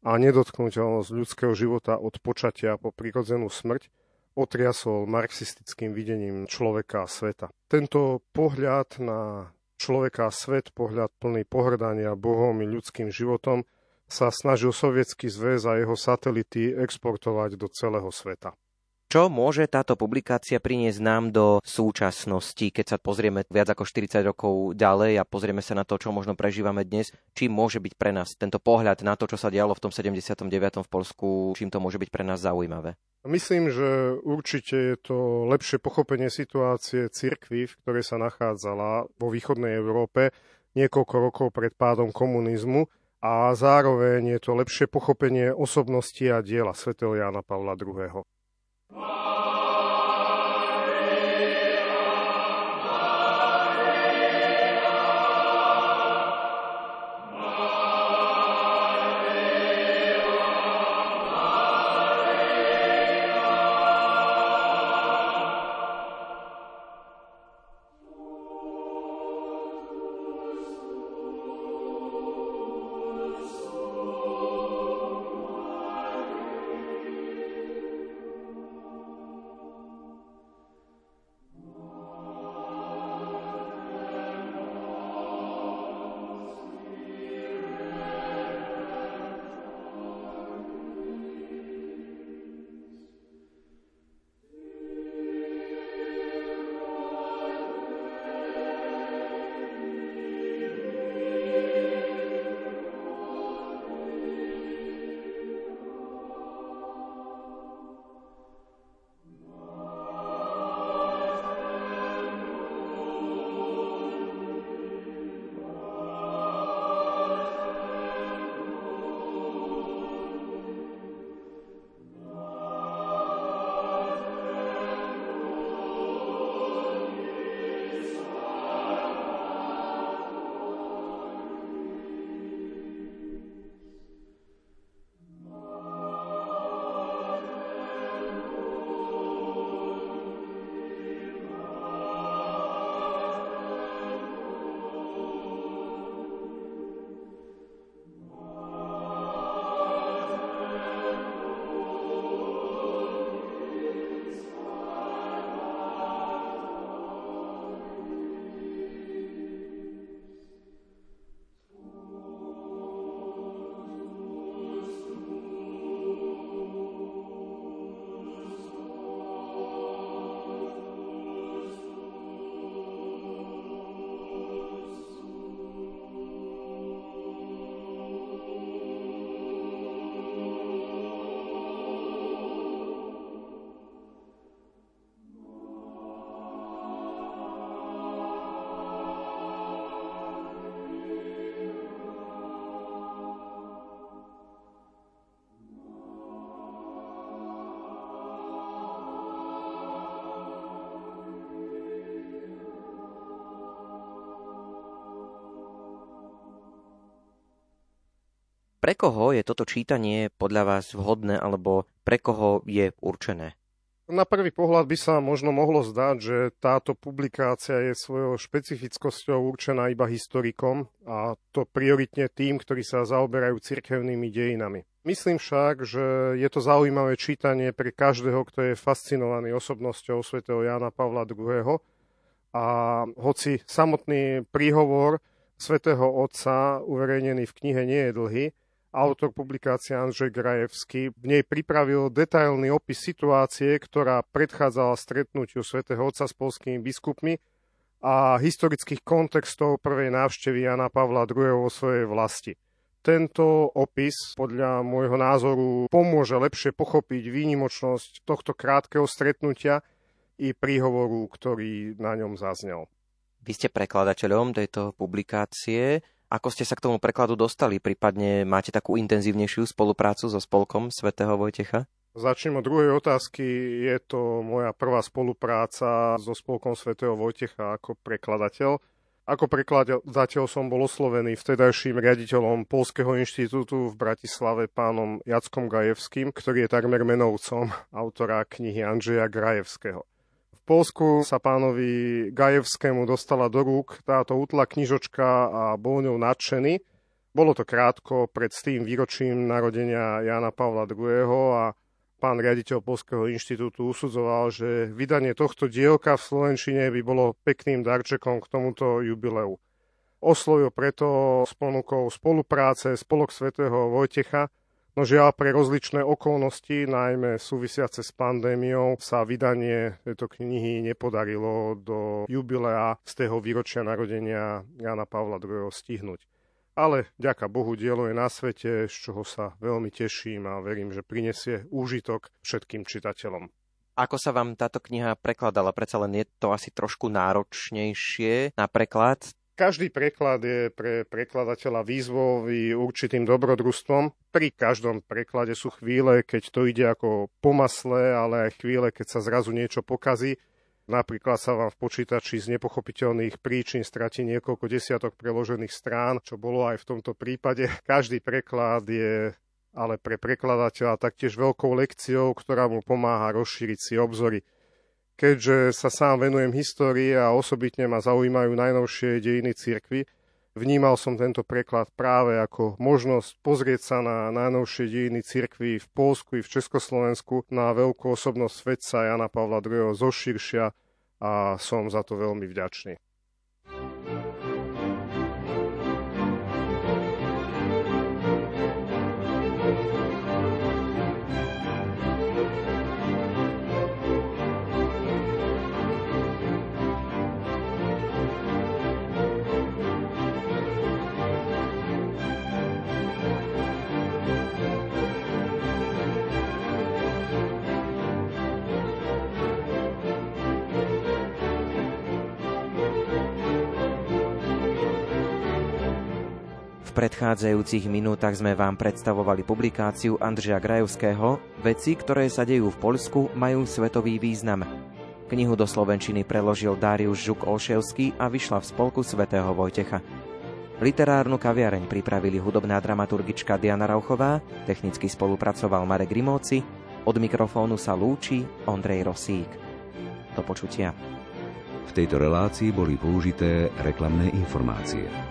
a 0.07 0.11
nedotknutelnosť 0.15 1.11
ľudského 1.11 1.51
života 1.59 1.99
od 1.99 2.15
počatia 2.23 2.79
po 2.79 2.95
prirodzenú 2.95 3.51
smrť, 3.51 3.91
otriasol 4.39 5.11
marxistickým 5.11 5.91
videním 5.91 6.47
človeka 6.47 7.05
a 7.05 7.11
sveta. 7.11 7.51
Tento 7.67 8.23
pohľad 8.31 9.03
na 9.03 9.51
človeka 9.83 10.31
a 10.31 10.33
svet, 10.33 10.71
pohľad 10.71 11.11
plný 11.19 11.43
pohrdania 11.43 12.15
Bohom 12.15 12.63
i 12.63 12.71
ľudským 12.71 13.11
životom, 13.11 13.67
sa 14.07 14.31
snažil 14.31 14.71
Sovietský 14.71 15.27
zväz 15.27 15.67
a 15.67 15.75
jeho 15.75 15.99
satelity 15.99 16.71
exportovať 16.71 17.59
do 17.59 17.67
celého 17.67 18.15
sveta. 18.15 18.55
Čo 19.11 19.27
môže 19.27 19.67
táto 19.67 19.99
publikácia 19.99 20.63
priniesť 20.63 21.03
nám 21.03 21.35
do 21.35 21.59
súčasnosti, 21.67 22.63
keď 22.63 22.95
sa 22.95 22.99
pozrieme 23.03 23.43
viac 23.51 23.75
ako 23.75 23.83
40 23.83 24.23
rokov 24.23 24.79
ďalej 24.79 25.19
a 25.19 25.27
pozrieme 25.27 25.67
sa 25.67 25.75
na 25.75 25.83
to, 25.83 25.99
čo 25.99 26.15
možno 26.15 26.39
prežívame 26.39 26.87
dnes, 26.87 27.11
čím 27.35 27.51
môže 27.51 27.83
byť 27.83 27.99
pre 27.99 28.15
nás 28.15 28.39
tento 28.39 28.63
pohľad 28.63 29.03
na 29.03 29.19
to, 29.19 29.27
čo 29.27 29.35
sa 29.35 29.51
dialo 29.51 29.75
v 29.75 29.83
tom 29.83 29.91
79. 29.91 30.47
v 30.87 30.87
Polsku, 30.87 31.59
čím 31.59 31.75
to 31.75 31.83
môže 31.83 31.99
byť 31.99 32.07
pre 32.07 32.23
nás 32.23 32.39
zaujímavé? 32.39 32.95
Myslím, 33.27 33.75
že 33.75 34.15
určite 34.23 34.95
je 34.95 34.97
to 35.03 35.43
lepšie 35.51 35.83
pochopenie 35.83 36.31
situácie 36.31 37.11
cirkvy, 37.11 37.67
v 37.67 37.77
ktorej 37.83 38.07
sa 38.07 38.15
nachádzala 38.15 39.11
vo 39.11 39.27
východnej 39.35 39.75
Európe 39.75 40.31
niekoľko 40.79 41.15
rokov 41.19 41.47
pred 41.51 41.75
pádom 41.75 42.15
komunizmu 42.15 42.87
a 43.27 43.51
zároveň 43.59 44.39
je 44.39 44.41
to 44.47 44.55
lepšie 44.55 44.87
pochopenie 44.87 45.51
osobnosti 45.51 46.23
a 46.31 46.39
diela 46.47 46.79
svätého 46.79 47.19
Jána 47.19 47.43
Pavla 47.43 47.75
II. 47.75 48.23
Wow. 48.93 49.30
Pre 208.91 208.99
koho 208.99 209.31
je 209.31 209.47
toto 209.47 209.63
čítanie 209.63 210.35
podľa 210.35 210.67
vás 210.67 210.99
vhodné 210.99 211.39
alebo 211.39 211.87
pre 212.03 212.19
koho 212.19 212.59
je 212.67 212.91
určené? 212.99 213.55
Na 214.11 214.27
prvý 214.27 214.51
pohľad 214.51 214.91
by 214.91 214.97
sa 214.99 215.23
možno 215.23 215.55
mohlo 215.55 215.87
zdať, 215.87 216.17
že 216.19 216.51
táto 216.59 216.99
publikácia 216.99 217.87
je 217.87 217.95
svojou 217.95 218.35
špecifickosťou 218.35 219.47
určená 219.47 219.95
iba 219.95 220.11
historikom 220.11 220.91
a 221.07 221.39
to 221.55 221.71
prioritne 221.71 222.27
tým, 222.35 222.59
ktorí 222.59 222.83
sa 222.83 223.07
zaoberajú 223.07 223.63
cirkevnými 223.63 224.27
dejinami. 224.27 224.83
Myslím 225.07 225.39
však, 225.39 225.87
že 225.87 226.35
je 226.43 226.49
to 226.51 226.59
zaujímavé 226.59 227.15
čítanie 227.15 227.71
pre 227.71 227.95
každého, 227.95 228.43
kto 228.43 228.75
je 228.75 228.75
fascinovaný 228.75 229.55
osobnosťou 229.55 230.19
svätého 230.27 230.67
Jana 230.67 230.91
Pavla 230.91 231.23
II. 231.31 231.79
A 232.59 232.65
hoci 233.07 233.63
samotný 233.71 234.51
príhovor 234.51 235.23
svätého 235.55 236.11
Otca 236.11 236.83
uverejnený 236.83 237.47
v 237.47 237.55
knihe 237.55 237.83
nie 237.87 238.03
je 238.11 238.15
dlhý, 238.19 238.47
autor 238.91 239.31
publikácie 239.31 239.95
Andrzej 239.95 240.35
Grajevský, 240.35 241.15
v 241.15 241.25
nej 241.25 241.43
pripravil 241.47 242.11
detailný 242.11 242.75
opis 242.75 243.03
situácie, 243.03 243.79
ktorá 243.79 244.23
predchádzala 244.27 244.99
stretnutiu 244.99 245.63
svätého 245.63 246.03
Otca 246.03 246.27
s 246.27 246.35
polskými 246.35 246.83
biskupmi 246.83 247.39
a 248.03 248.41
historických 248.41 249.05
kontextov 249.07 249.79
prvej 249.79 250.11
návštevy 250.11 250.67
Jana 250.67 250.91
Pavla 250.91 251.29
II. 251.29 251.67
vo 251.67 251.71
svojej 251.71 252.09
vlasti. 252.09 252.53
Tento 253.01 253.73
opis 253.73 254.37
podľa 254.37 254.85
môjho 254.85 255.17
názoru 255.17 255.89
pomôže 255.89 256.37
lepšie 256.37 256.77
pochopiť 256.77 257.33
výnimočnosť 257.33 258.29
tohto 258.29 258.53
krátkeho 258.53 259.09
stretnutia 259.09 259.81
i 260.37 260.53
príhovoru, 260.53 261.25
ktorý 261.33 261.97
na 261.97 262.13
ňom 262.17 262.37
zaznel. 262.37 262.89
Vy 263.41 263.57
ste 263.57 263.69
prekladateľom 263.73 264.53
tejto 264.53 264.93
publikácie. 264.93 266.05
Ako 266.31 266.47
ste 266.55 266.63
sa 266.63 266.79
k 266.79 266.87
tomu 266.87 267.03
prekladu 267.03 267.35
dostali? 267.35 267.83
Prípadne 267.83 268.47
máte 268.47 268.71
takú 268.71 268.95
intenzívnejšiu 268.95 269.67
spoluprácu 269.67 270.31
so 270.31 270.39
spolkom 270.39 270.95
svätého 270.95 271.35
Vojtecha? 271.35 271.91
Začnem 272.15 272.59
od 272.59 272.67
druhej 272.67 273.03
otázky. 273.03 273.43
Je 273.87 273.99
to 273.99 274.39
moja 274.47 274.71
prvá 274.71 275.03
spolupráca 275.03 276.15
so 276.23 276.31
spolkom 276.31 276.79
svätého 276.79 277.19
Vojtecha 277.19 277.75
ako 277.75 277.99
prekladateľ. 277.99 278.79
Ako 279.31 279.47
prekladateľ 279.47 280.51
som 280.51 280.67
bol 280.67 280.87
oslovený 280.91 281.39
vtedajším 281.39 282.03
riaditeľom 282.03 282.67
Polského 282.67 283.15
inštitútu 283.15 283.91
v 283.91 283.99
Bratislave 283.99 284.67
pánom 284.67 285.23
Jackom 285.23 285.71
Gajevským, 285.71 286.35
ktorý 286.35 286.67
je 286.67 286.73
takmer 286.75 287.07
menovcom 287.07 287.71
autora 287.95 288.43
knihy 288.43 288.83
Andžeja 288.83 289.31
Grajevského. 289.31 290.07
Polsku 290.71 291.27
sa 291.27 291.43
pánovi 291.43 292.31
Gajevskému 292.31 293.03
dostala 293.03 293.51
do 293.51 293.67
rúk 293.67 294.07
táto 294.07 294.39
útla 294.39 294.71
knižočka 294.71 295.27
a 295.51 295.63
bol 295.75 295.99
ňou 295.99 296.15
nadšený. 296.15 296.79
Bolo 297.35 297.59
to 297.59 297.67
krátko 297.67 298.31
pred 298.31 298.55
tým 298.55 298.87
výročím 298.87 299.51
narodenia 299.51 300.23
Jana 300.23 300.55
Pavla 300.55 300.87
II. 300.87 301.27
a 301.59 301.75
pán 302.23 302.39
riaditeľ 302.39 302.87
Polského 302.87 303.27
inštitútu 303.27 303.91
usudzoval, 303.91 304.55
že 304.55 304.87
vydanie 304.95 305.35
tohto 305.35 305.67
dielka 305.67 306.15
v 306.15 306.23
Slovenčine 306.23 306.87
by 306.95 307.03
bolo 307.03 307.35
pekným 307.43 307.83
darčekom 307.83 308.39
k 308.39 308.47
tomuto 308.47 309.03
jubileu. 309.03 309.59
Oslovil 310.23 310.71
preto 310.71 311.43
s 311.51 311.53
ponukou 311.59 312.07
spolupráce 312.15 312.95
Spolok 312.95 313.35
svätého 313.35 313.91
Vojtecha, 313.91 314.47
No 314.99 315.07
žiaľ 315.07 315.31
pre 315.39 315.55
rozličné 315.55 316.03
okolnosti, 316.03 316.83
najmä 316.83 317.39
súvisiace 317.39 318.03
s 318.03 318.11
pandémiou, 318.11 318.99
sa 318.99 319.23
vydanie 319.23 320.03
tejto 320.03 320.27
knihy 320.27 320.83
nepodarilo 320.83 321.79
do 321.79 322.27
jubilea 322.27 322.99
z 323.07 323.13
tého 323.25 323.39
výročia 323.39 323.87
narodenia 323.87 324.67
Jana 324.83 325.07
Pavla 325.07 325.39
II. 325.39 325.71
stihnúť. 325.71 326.27
Ale 326.75 327.07
ďaká 327.23 327.47
Bohu 327.47 327.79
dielo 327.79 328.11
je 328.11 328.15
na 328.19 328.27
svete, 328.27 328.91
z 328.91 328.95
čoho 328.95 329.23
sa 329.23 329.55
veľmi 329.63 329.95
teším 329.95 330.51
a 330.51 330.59
verím, 330.59 330.91
že 330.91 331.07
prinesie 331.07 331.71
úžitok 331.71 332.35
všetkým 332.43 332.83
čitateľom. 332.83 333.47
Ako 334.01 334.17
sa 334.17 334.33
vám 334.33 334.57
táto 334.57 334.81
kniha 334.81 335.13
prekladala? 335.19 335.77
Predsa 335.77 336.01
len 336.03 336.25
je 336.25 336.27
to 336.41 336.57
asi 336.57 336.73
trošku 336.73 337.13
náročnejšie 337.13 338.57
na 338.57 338.65
preklad. 338.65 339.23
Každý 339.61 339.93
preklad 339.93 340.41
je 340.41 340.73
pre 340.73 341.05
prekladateľa 341.05 341.85
výzvový 341.85 342.73
určitým 342.73 343.29
dobrodružstvom. 343.29 344.33
Pri 344.33 344.57
každom 344.57 345.05
preklade 345.05 345.53
sú 345.53 345.69
chvíle, 345.69 346.25
keď 346.25 346.43
to 346.49 346.65
ide 346.65 346.89
ako 346.89 347.29
po 347.45 347.53
masle, 347.53 348.17
ale 348.17 348.49
aj 348.49 348.65
chvíle, 348.65 348.89
keď 348.89 349.07
sa 349.13 349.21
zrazu 349.21 349.53
niečo 349.53 349.85
pokazí. 349.85 350.41
Napríklad 350.89 351.37
sa 351.37 351.53
vám 351.61 351.69
v 351.69 351.77
počítači 351.77 352.41
z 352.41 352.57
nepochopiteľných 352.57 353.37
príčin 353.37 353.85
stratí 353.85 354.25
niekoľko 354.25 354.65
desiatok 354.65 355.13
preložených 355.21 355.77
strán, 355.77 356.25
čo 356.25 356.41
bolo 356.41 356.65
aj 356.65 356.81
v 356.81 356.89
tomto 356.97 357.13
prípade. 357.13 357.69
Každý 357.85 358.25
preklad 358.25 358.89
je 358.89 359.37
ale 359.77 360.01
pre 360.01 360.17
prekladateľa 360.17 360.97
taktiež 360.97 361.37
veľkou 361.37 361.77
lekciou, 361.77 362.33
ktorá 362.33 362.65
mu 362.65 362.81
pomáha 362.81 363.37
rozšíriť 363.37 363.79
si 363.79 363.95
obzory. 364.01 364.41
Keďže 365.21 365.77
sa 365.77 365.93
sám 365.93 366.25
venujem 366.25 366.49
histórii 366.57 367.13
a 367.13 367.37
osobitne 367.37 367.85
ma 367.85 368.01
zaujímajú 368.01 368.57
najnovšie 368.57 369.21
dejiny 369.21 369.53
cirkvy, 369.53 370.09
vnímal 370.57 370.97
som 370.97 371.21
tento 371.21 371.45
preklad 371.45 371.93
práve 371.93 372.41
ako 372.41 372.81
možnosť 372.81 373.37
pozrieť 373.45 373.81
sa 373.85 373.97
na 374.01 374.33
najnovšie 374.33 374.89
dejiny 374.89 375.21
cirkvy 375.21 375.77
v 375.77 375.87
Polsku 375.93 376.41
i 376.41 376.43
v 376.43 376.49
Československu 376.49 377.45
na 377.53 377.69
veľkú 377.77 378.17
osobnosť 378.17 378.55
svetca 378.65 379.13
Jana 379.13 379.29
Pavla 379.29 379.61
II. 379.61 379.93
zoširšia 379.93 380.73
a 381.21 381.61
som 381.61 381.93
za 381.93 382.01
to 382.01 382.17
veľmi 382.17 382.49
vďačný. 382.49 382.97
Predchádzajúcich 417.01 417.89
minútach 417.89 418.37
sme 418.37 418.53
vám 418.53 418.77
predstavovali 418.77 419.41
publikáciu 419.41 420.21
Andržia 420.21 420.61
Grajovského 420.61 421.41
Veci, 421.65 421.97
ktoré 421.97 422.29
sa 422.29 422.45
dejú 422.45 422.69
v 422.69 422.77
Poľsku, 422.77 423.33
majú 423.41 423.65
svetový 423.65 424.21
význam. 424.21 424.69
Knihu 425.33 425.57
do 425.57 425.65
slovenčiny 425.65 426.29
preložil 426.29 426.77
Darius 426.77 427.25
Žuk 427.25 427.49
Olševský 427.49 428.21
a 428.21 428.29
vyšla 428.29 428.61
v 428.61 428.69
spolku 428.69 429.01
svätého 429.01 429.49
Vojtecha. 429.57 430.05
Literárnu 430.77 431.41
kaviareň 431.41 431.89
pripravili 431.89 432.37
hudobná 432.37 432.77
dramaturgička 432.77 433.57
Diana 433.57 433.89
Rauchová, 433.89 434.45
technicky 434.69 435.09
spolupracoval 435.09 435.89
Marek 435.89 436.13
Rimóci, 436.13 436.61
od 437.09 437.17
mikrofónu 437.17 437.81
sa 437.81 437.97
lúči 437.97 438.45
Ondrej 438.69 439.09
Rosík. 439.09 439.49
Do 440.37 440.45
počutia. 440.45 440.93
V 441.89 441.93
tejto 441.97 442.21
relácii 442.21 442.77
boli 442.77 443.01
použité 443.01 443.73
reklamné 443.81 444.37
informácie. 444.37 445.30